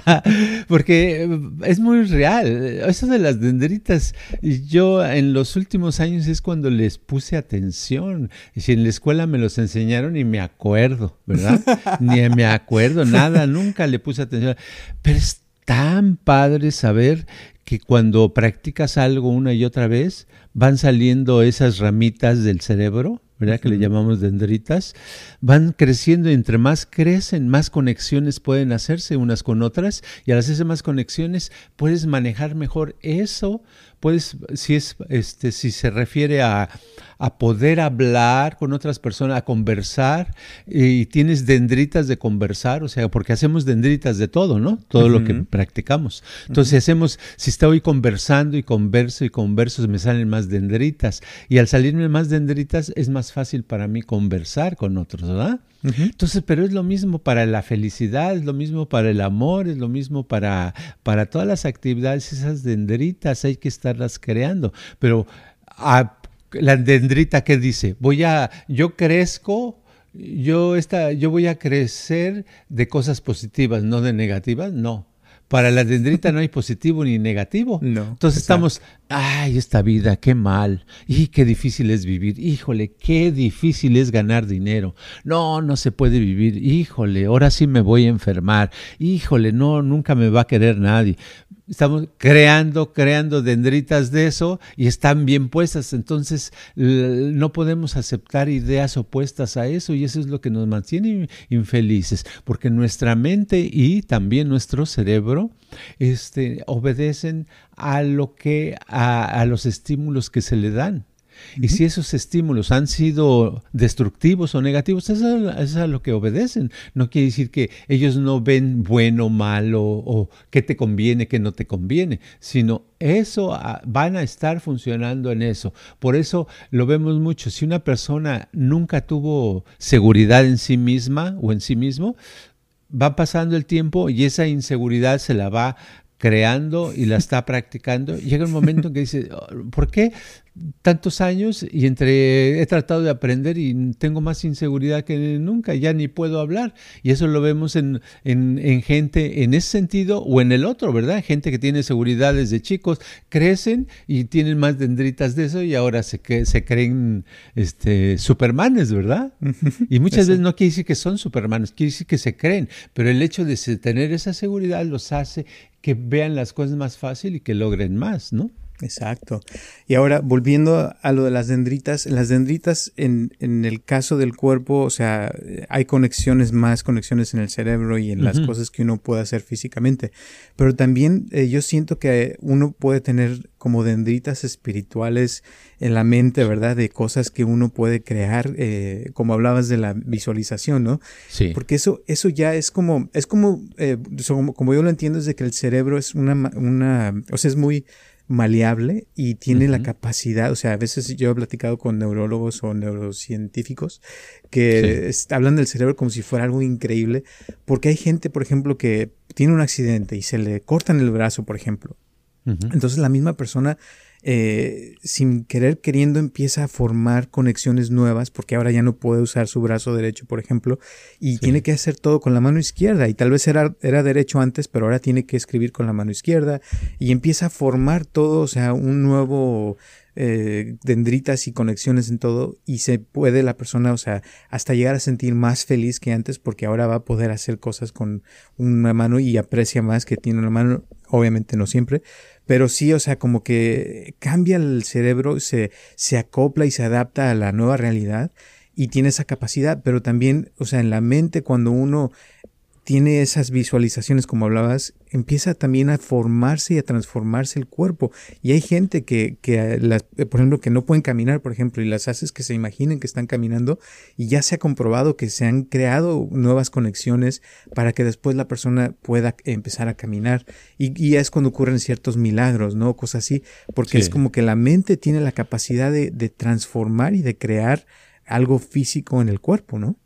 porque 0.68 1.24
eh, 1.24 1.40
es 1.64 1.80
muy 1.80 2.04
real, 2.04 2.46
eso 2.88 3.06
de 3.06 3.18
las 3.18 3.40
dendritas, 3.40 4.14
yo 4.42 5.04
en 5.04 5.32
los 5.32 5.56
últimos 5.56 6.00
años 6.00 6.26
es 6.26 6.40
cuando 6.40 6.70
les 6.70 6.98
puse 6.98 7.36
atención, 7.36 8.30
si 8.56 8.72
en 8.72 8.82
la 8.82 8.88
escuela 8.88 9.26
me 9.26 9.38
los 9.38 9.58
enseñaron 9.58 10.16
y 10.16 10.24
me 10.24 10.40
acuerdo, 10.40 11.20
¿verdad? 11.26 11.60
Ni 12.00 12.28
me 12.28 12.46
acuerdo, 12.46 13.04
nada, 13.04 13.46
nunca 13.46 13.86
le 13.86 13.98
puse 13.98 14.22
atención, 14.22 14.56
pero 15.02 15.18
es 15.18 15.42
tan 15.70 16.16
padre 16.16 16.72
saber 16.72 17.28
que 17.62 17.78
cuando 17.78 18.34
practicas 18.34 18.98
algo 18.98 19.30
una 19.30 19.52
y 19.52 19.64
otra 19.64 19.86
vez, 19.86 20.26
van 20.52 20.78
saliendo 20.78 21.42
esas 21.42 21.78
ramitas 21.78 22.42
del 22.42 22.60
cerebro, 22.60 23.22
¿verdad? 23.38 23.60
Que 23.60 23.68
le 23.68 23.78
llamamos 23.78 24.18
dendritas, 24.20 24.96
van 25.40 25.70
creciendo 25.70 26.28
y 26.28 26.32
entre 26.32 26.58
más 26.58 26.86
crecen, 26.90 27.46
más 27.46 27.70
conexiones 27.70 28.40
pueden 28.40 28.72
hacerse 28.72 29.16
unas 29.16 29.44
con 29.44 29.62
otras 29.62 30.02
y 30.26 30.32
al 30.32 30.38
hacerse 30.38 30.64
más 30.64 30.82
conexiones 30.82 31.52
puedes 31.76 32.04
manejar 32.06 32.56
mejor 32.56 32.96
eso, 33.00 33.62
puedes, 34.00 34.36
si 34.54 34.74
es, 34.74 34.96
este, 35.08 35.52
si 35.52 35.70
se 35.70 35.90
refiere 35.90 36.42
a, 36.42 36.68
a 37.18 37.38
poder 37.38 37.80
hablar 37.80 38.56
con 38.56 38.72
otras 38.72 38.98
personas, 38.98 39.36
a 39.36 39.44
conversar, 39.44 40.34
y 40.66 41.04
tienes 41.06 41.44
dendritas 41.44 42.08
de 42.08 42.16
conversar, 42.18 42.82
o 42.82 42.88
sea, 42.88 43.10
porque 43.10 43.34
hacemos 43.34 43.66
dendritas 43.66 44.16
de 44.16 44.26
todo, 44.26 44.58
¿no? 44.58 44.78
Todo 44.88 45.10
lo 45.10 45.22
que 45.22 45.34
practicamos. 45.34 46.24
Entonces 46.48 46.78
hacemos, 46.78 47.18
si 47.36 47.50
estoy 47.50 47.82
conversando 47.82 48.56
y 48.56 48.62
converso 48.62 49.26
y 49.26 49.30
converso, 49.30 49.86
me 49.86 49.98
salen 49.98 50.28
más 50.28 50.48
dendritas, 50.48 51.20
y 51.50 51.58
al 51.58 51.68
salirme 51.68 52.08
más 52.08 52.30
dendritas 52.30 52.92
es 52.96 53.10
más 53.10 53.32
fácil 53.32 53.64
para 53.64 53.86
mí 53.86 54.00
conversar 54.00 54.76
con 54.76 54.96
otros, 54.96 55.28
¿verdad? 55.28 55.60
Entonces, 55.82 56.42
pero 56.44 56.64
es 56.64 56.72
lo 56.72 56.82
mismo 56.82 57.18
para 57.18 57.46
la 57.46 57.62
felicidad, 57.62 58.34
es 58.34 58.44
lo 58.44 58.52
mismo 58.52 58.88
para 58.88 59.10
el 59.10 59.20
amor, 59.20 59.66
es 59.66 59.78
lo 59.78 59.88
mismo 59.88 60.26
para, 60.26 60.74
para 61.02 61.26
todas 61.26 61.46
las 61.46 61.64
actividades, 61.64 62.32
esas 62.32 62.62
dendritas 62.62 63.44
hay 63.44 63.56
que 63.56 63.68
estarlas 63.68 64.18
creando. 64.18 64.72
Pero 64.98 65.26
a, 65.68 66.18
la 66.52 66.76
dendrita 66.76 67.42
que 67.42 67.56
dice, 67.56 67.96
voy 67.98 68.24
a, 68.24 68.50
yo 68.68 68.96
crezco, 68.96 69.82
yo, 70.12 70.76
esta, 70.76 71.12
yo 71.12 71.30
voy 71.30 71.46
a 71.46 71.58
crecer 71.58 72.44
de 72.68 72.88
cosas 72.88 73.20
positivas, 73.20 73.82
no 73.82 74.00
de 74.00 74.12
negativas, 74.12 74.72
no. 74.72 75.06
Para 75.50 75.72
la 75.72 75.82
dendrita 75.82 76.30
no 76.30 76.38
hay 76.38 76.46
positivo 76.46 77.04
ni 77.04 77.18
negativo. 77.18 77.80
No, 77.90 78.02
Entonces 78.02 78.42
estamos, 78.42 78.80
ay, 79.08 79.58
esta 79.58 79.82
vida, 79.82 80.14
qué 80.14 80.36
mal. 80.36 80.86
Y 81.08 81.26
qué 81.26 81.44
difícil 81.44 81.90
es 81.90 82.04
vivir. 82.04 82.38
Híjole, 82.38 82.92
qué 82.92 83.32
difícil 83.32 83.96
es 83.96 84.12
ganar 84.12 84.46
dinero. 84.46 84.94
No, 85.24 85.60
no 85.60 85.76
se 85.76 85.90
puede 85.90 86.20
vivir. 86.20 86.56
Híjole, 86.56 87.24
ahora 87.24 87.50
sí 87.50 87.66
me 87.66 87.80
voy 87.80 88.06
a 88.06 88.10
enfermar. 88.10 88.70
Híjole, 89.00 89.50
no, 89.50 89.82
nunca 89.82 90.14
me 90.14 90.28
va 90.28 90.42
a 90.42 90.46
querer 90.46 90.78
nadie 90.78 91.16
estamos 91.70 92.08
creando, 92.18 92.92
creando 92.92 93.42
dendritas 93.42 94.10
de 94.10 94.26
eso 94.26 94.60
y 94.76 94.88
están 94.88 95.24
bien 95.24 95.48
puestas. 95.48 95.92
Entonces, 95.92 96.52
no 96.74 97.52
podemos 97.52 97.96
aceptar 97.96 98.48
ideas 98.48 98.96
opuestas 98.96 99.56
a 99.56 99.68
eso 99.68 99.94
y 99.94 100.04
eso 100.04 100.20
es 100.20 100.26
lo 100.26 100.40
que 100.40 100.50
nos 100.50 100.66
mantiene 100.66 101.28
infelices, 101.48 102.26
porque 102.44 102.70
nuestra 102.70 103.14
mente 103.14 103.60
y 103.60 104.02
también 104.02 104.48
nuestro 104.48 104.84
cerebro 104.84 105.50
este, 105.98 106.64
obedecen 106.66 107.46
a 107.76 108.02
lo 108.02 108.34
que, 108.34 108.76
a 108.88 109.44
los 109.46 109.64
estímulos 109.64 110.28
que 110.28 110.42
se 110.42 110.56
le 110.56 110.70
dan. 110.70 111.06
Y 111.60 111.68
si 111.68 111.84
esos 111.84 112.14
estímulos 112.14 112.72
han 112.72 112.86
sido 112.86 113.62
destructivos 113.72 114.54
o 114.54 114.62
negativos, 114.62 115.10
eso, 115.10 115.50
es 115.50 115.76
a 115.76 115.86
lo 115.86 116.02
que 116.02 116.12
obedecen. 116.12 116.70
No 116.94 117.10
quiere 117.10 117.26
decir 117.26 117.50
que 117.50 117.70
ellos 117.88 118.16
no 118.16 118.40
ven 118.40 118.82
bueno, 118.82 119.28
malo 119.28 119.82
o 119.82 120.30
qué 120.50 120.62
te 120.62 120.76
conviene, 120.76 121.28
qué 121.28 121.38
no 121.38 121.52
te 121.52 121.66
conviene, 121.66 122.20
sino 122.38 122.84
eso 122.98 123.54
ah, 123.54 123.80
van 123.86 124.16
a 124.16 124.22
estar 124.22 124.60
funcionando 124.60 125.32
en 125.32 125.42
eso. 125.42 125.72
Por 125.98 126.16
eso 126.16 126.46
lo 126.70 126.86
vemos 126.86 127.18
mucho. 127.18 127.50
Si 127.50 127.64
una 127.64 127.82
persona 127.82 128.48
nunca 128.52 129.06
tuvo 129.06 129.64
seguridad 129.78 130.44
en 130.44 130.58
sí 130.58 130.76
misma 130.76 131.36
o 131.40 131.52
en 131.52 131.60
sí 131.60 131.76
mismo, 131.76 132.16
va 132.90 133.16
pasando 133.16 133.56
el 133.56 133.66
tiempo 133.66 134.10
y 134.10 134.24
esa 134.24 134.46
inseguridad 134.46 135.18
se 135.18 135.34
la 135.34 135.48
va 135.48 135.76
creando 136.18 136.92
y 136.94 137.06
la 137.06 137.16
está 137.16 137.44
practicando, 137.46 138.16
llega 138.18 138.44
un 138.44 138.52
momento 138.52 138.88
en 138.88 138.94
que 138.94 139.00
dice, 139.00 139.28
oh, 139.32 139.46
¿por 139.70 139.90
qué 139.90 140.12
tantos 140.82 141.20
años 141.20 141.64
y 141.70 141.86
entre 141.86 142.60
he 142.60 142.66
tratado 142.66 143.02
de 143.02 143.10
aprender 143.10 143.58
y 143.58 143.92
tengo 143.98 144.20
más 144.20 144.44
inseguridad 144.44 145.04
que 145.04 145.38
nunca, 145.38 145.74
ya 145.74 145.92
ni 145.92 146.08
puedo 146.08 146.40
hablar. 146.40 146.74
Y 147.02 147.10
eso 147.10 147.26
lo 147.26 147.40
vemos 147.40 147.76
en, 147.76 148.00
en, 148.24 148.82
gente 148.82 149.42
en 149.42 149.54
ese 149.54 149.68
sentido 149.68 150.22
o 150.22 150.40
en 150.40 150.52
el 150.52 150.64
otro, 150.64 150.92
¿verdad? 150.92 151.22
Gente 151.24 151.50
que 151.50 151.58
tiene 151.58 151.82
seguridad 151.82 152.34
desde 152.34 152.60
chicos, 152.60 153.00
crecen 153.28 153.88
y 154.06 154.24
tienen 154.24 154.58
más 154.58 154.78
dendritas 154.78 155.36
de 155.36 155.46
eso 155.46 155.62
y 155.62 155.74
ahora 155.74 156.02
se, 156.02 156.20
se 156.44 156.64
creen 156.64 157.24
este, 157.54 158.18
supermanes, 158.18 158.92
¿verdad? 158.92 159.32
Y 159.88 160.00
muchas 160.00 160.28
veces 160.28 160.40
no 160.40 160.56
quiere 160.56 160.70
decir 160.70 160.84
que 160.84 160.94
son 160.94 161.18
supermanes, 161.18 161.72
quiere 161.72 161.90
decir 161.90 162.06
que 162.06 162.18
se 162.18 162.36
creen, 162.36 162.68
pero 162.94 163.10
el 163.10 163.20
hecho 163.22 163.44
de 163.44 163.56
tener 163.76 164.12
esa 164.12 164.32
seguridad 164.32 164.84
los 164.84 165.12
hace 165.12 165.46
que 165.80 165.94
vean 165.94 166.34
las 166.34 166.52
cosas 166.52 166.76
más 166.76 166.98
fácil 166.98 167.36
y 167.36 167.40
que 167.40 167.54
logren 167.54 167.96
más, 167.96 168.32
¿no? 168.32 168.50
Exacto. 168.82 169.40
Y 169.86 169.94
ahora, 169.94 170.20
volviendo 170.20 170.94
a 171.00 171.12
lo 171.12 171.24
de 171.24 171.30
las 171.30 171.48
dendritas, 171.48 172.06
las 172.06 172.28
dendritas 172.28 172.92
en, 172.96 173.32
en, 173.40 173.64
el 173.64 173.82
caso 173.82 174.16
del 174.16 174.36
cuerpo, 174.36 174.82
o 174.82 174.90
sea, 174.90 175.32
hay 175.68 175.84
conexiones, 175.84 176.52
más 176.52 176.82
conexiones 176.82 177.34
en 177.34 177.40
el 177.40 177.50
cerebro 177.50 177.98
y 177.98 178.10
en 178.10 178.24
las 178.24 178.40
cosas 178.40 178.70
que 178.70 178.82
uno 178.82 178.98
puede 178.98 179.22
hacer 179.22 179.40
físicamente. 179.40 180.12
Pero 180.56 180.74
también 180.74 181.28
eh, 181.30 181.48
yo 181.48 181.62
siento 181.62 181.98
que 181.98 182.36
uno 182.40 182.72
puede 182.72 183.00
tener 183.00 183.50
como 183.58 183.84
dendritas 183.84 184.44
espirituales 184.44 185.44
en 185.80 185.94
la 185.94 186.02
mente, 186.02 186.44
¿verdad? 186.44 186.76
De 186.76 186.88
cosas 186.88 187.30
que 187.30 187.44
uno 187.44 187.68
puede 187.68 188.02
crear, 188.02 188.54
eh, 188.56 189.10
como 189.12 189.34
hablabas 189.34 189.68
de 189.68 189.76
la 189.76 189.92
visualización, 189.94 190.82
¿no? 190.82 191.00
Sí. 191.28 191.50
Porque 191.52 191.74
eso, 191.74 192.02
eso 192.06 192.28
ya 192.28 192.54
es 192.54 192.70
como, 192.70 193.10
es 193.12 193.26
como, 193.26 193.62
eh, 193.76 193.98
como, 194.26 194.54
como, 194.54 194.74
yo 194.74 194.82
lo 194.82 194.88
entiendo, 194.88 195.18
es 195.18 195.26
de 195.26 195.34
que 195.34 195.44
el 195.44 195.52
cerebro 195.52 195.98
es 195.98 196.14
una, 196.14 196.32
una, 196.54 197.14
o 197.30 197.36
sea, 197.36 197.50
es 197.50 197.56
muy 197.56 197.84
maleable 198.30 199.08
y 199.16 199.34
tiene 199.34 199.66
la 199.66 199.82
capacidad, 199.82 200.52
o 200.52 200.56
sea, 200.56 200.72
a 200.72 200.76
veces 200.76 201.16
yo 201.16 201.32
he 201.32 201.34
platicado 201.34 201.78
con 201.78 201.98
neurólogos 201.98 202.62
o 202.62 202.74
neurocientíficos 202.74 204.00
que 204.50 205.10
hablan 205.30 205.56
del 205.56 205.66
cerebro 205.66 205.96
como 205.96 206.10
si 206.10 206.22
fuera 206.22 206.44
algo 206.44 206.62
increíble, 206.62 207.24
porque 207.64 207.88
hay 207.88 207.96
gente, 207.96 208.30
por 208.30 208.42
ejemplo, 208.42 208.78
que 208.78 209.10
tiene 209.34 209.52
un 209.52 209.60
accidente 209.60 210.16
y 210.16 210.22
se 210.22 210.38
le 210.38 210.60
cortan 210.60 211.00
el 211.00 211.10
brazo, 211.10 211.44
por 211.44 211.56
ejemplo. 211.56 211.96
Entonces 212.44 212.98
la 212.98 213.08
misma 213.08 213.36
persona 213.36 213.78
eh, 214.22 214.96
sin 215.02 215.44
querer 215.44 215.78
queriendo 215.80 216.18
empieza 216.18 216.64
a 216.64 216.68
formar 216.68 217.30
conexiones 217.30 217.90
nuevas 217.90 218.30
porque 218.30 218.54
ahora 218.54 218.70
ya 218.70 218.82
no 218.82 218.96
puede 218.96 219.22
usar 219.22 219.48
su 219.48 219.62
brazo 219.62 219.94
derecho, 219.94 220.26
por 220.26 220.40
ejemplo, 220.40 220.78
y 221.18 221.38
tiene 221.38 221.62
que 221.62 221.72
hacer 221.72 221.96
todo 221.96 222.20
con 222.20 222.34
la 222.34 222.40
mano 222.40 222.58
izquierda. 222.58 223.08
Y 223.08 223.14
tal 223.14 223.30
vez 223.30 223.48
era, 223.48 223.74
era 223.80 224.02
derecho 224.02 224.40
antes, 224.40 224.68
pero 224.68 224.86
ahora 224.86 224.98
tiene 224.98 225.24
que 225.24 225.36
escribir 225.36 225.72
con 225.72 225.86
la 225.86 225.94
mano 225.94 226.10
izquierda. 226.10 226.60
Y 226.98 227.12
empieza 227.12 227.46
a 227.46 227.50
formar 227.50 228.04
todo, 228.04 228.40
o 228.40 228.46
sea, 228.46 228.74
un 228.74 229.02
nuevo 229.02 229.78
eh, 230.16 230.76
dendritas 230.84 231.46
y 231.46 231.52
conexiones 231.52 232.10
en 232.10 232.18
todo. 232.18 232.58
Y 232.66 232.78
se 232.78 232.98
puede 232.98 233.42
la 233.42 233.56
persona, 233.56 233.92
o 233.94 233.98
sea, 233.98 234.22
hasta 234.50 234.74
llegar 234.74 234.96
a 234.96 235.00
sentir 235.00 235.34
más 235.34 235.64
feliz 235.64 235.98
que 235.98 236.12
antes 236.12 236.38
porque 236.38 236.66
ahora 236.66 236.86
va 236.86 236.96
a 236.96 237.04
poder 237.04 237.30
hacer 237.30 237.58
cosas 237.58 237.90
con 237.90 238.22
una 238.58 238.92
mano 238.92 239.18
y 239.18 239.38
aprecia 239.38 239.80
más 239.80 240.04
que 240.04 240.18
tiene 240.18 240.40
una 240.40 240.50
mano, 240.50 240.84
obviamente 241.10 241.56
no 241.56 241.66
siempre, 241.66 242.02
pero 242.46 242.68
sí, 242.68 242.92
o 242.92 242.98
sea, 242.98 243.18
como 243.18 243.42
que 243.42 244.14
cambia 244.18 244.56
el 244.56 244.82
cerebro, 244.84 245.40
se, 245.40 245.70
se 245.94 246.18
acopla 246.18 246.66
y 246.66 246.70
se 246.70 246.82
adapta 246.82 247.30
a 247.30 247.34
la 247.34 247.52
nueva 247.52 247.76
realidad 247.76 248.32
y 248.74 248.88
tiene 248.88 249.10
esa 249.10 249.24
capacidad, 249.24 249.82
pero 249.82 250.02
también, 250.02 250.52
o 250.58 250.64
sea, 250.64 250.80
en 250.80 250.90
la 250.90 251.00
mente 251.00 251.42
cuando 251.42 251.70
uno 251.70 252.12
tiene 252.84 253.22
esas 253.22 253.50
visualizaciones, 253.50 254.26
como 254.26 254.46
hablabas, 254.46 254.94
empieza 255.10 255.54
también 255.54 255.90
a 255.90 255.98
formarse 255.98 256.74
y 256.74 256.78
a 256.78 256.82
transformarse 256.82 257.58
el 257.58 257.66
cuerpo. 257.66 258.12
Y 258.42 258.52
hay 258.52 258.60
gente 258.60 259.04
que, 259.04 259.38
que 259.40 259.78
las, 259.78 260.04
eh, 260.16 260.26
por 260.26 260.40
ejemplo, 260.40 260.60
que 260.60 260.70
no 260.70 260.84
pueden 260.84 261.02
caminar, 261.02 261.40
por 261.40 261.52
ejemplo, 261.52 261.82
y 261.82 261.88
las 261.88 262.08
haces 262.08 262.32
que 262.32 262.42
se 262.42 262.54
imaginen 262.54 263.00
que 263.00 263.06
están 263.06 263.26
caminando 263.26 263.78
y 264.16 264.28
ya 264.28 264.42
se 264.42 264.54
ha 264.54 264.58
comprobado 264.58 265.16
que 265.16 265.28
se 265.28 265.44
han 265.44 265.64
creado 265.64 266.28
nuevas 266.30 266.70
conexiones 266.70 267.42
para 267.74 267.92
que 267.92 268.04
después 268.04 268.36
la 268.36 268.48
persona 268.48 268.94
pueda 269.02 269.36
empezar 269.44 269.88
a 269.88 269.94
caminar. 269.94 270.46
Y, 270.78 270.92
y 271.02 271.16
es 271.16 271.30
cuando 271.30 271.50
ocurren 271.50 271.80
ciertos 271.80 272.16
milagros, 272.16 272.74
¿no? 272.74 272.96
Cosas 272.96 273.24
así, 273.24 273.42
porque 273.74 273.98
es 273.98 274.08
como 274.08 274.32
que 274.32 274.42
la 274.42 274.56
mente 274.56 274.96
tiene 274.96 275.20
la 275.20 275.32
capacidad 275.32 275.90
de, 275.92 276.10
de 276.10 276.28
transformar 276.28 277.14
y 277.14 277.22
de 277.22 277.36
crear 277.36 277.86
algo 278.26 278.58
físico 278.58 279.20
en 279.20 279.28
el 279.28 279.40
cuerpo, 279.40 279.78
¿no? 279.78 279.96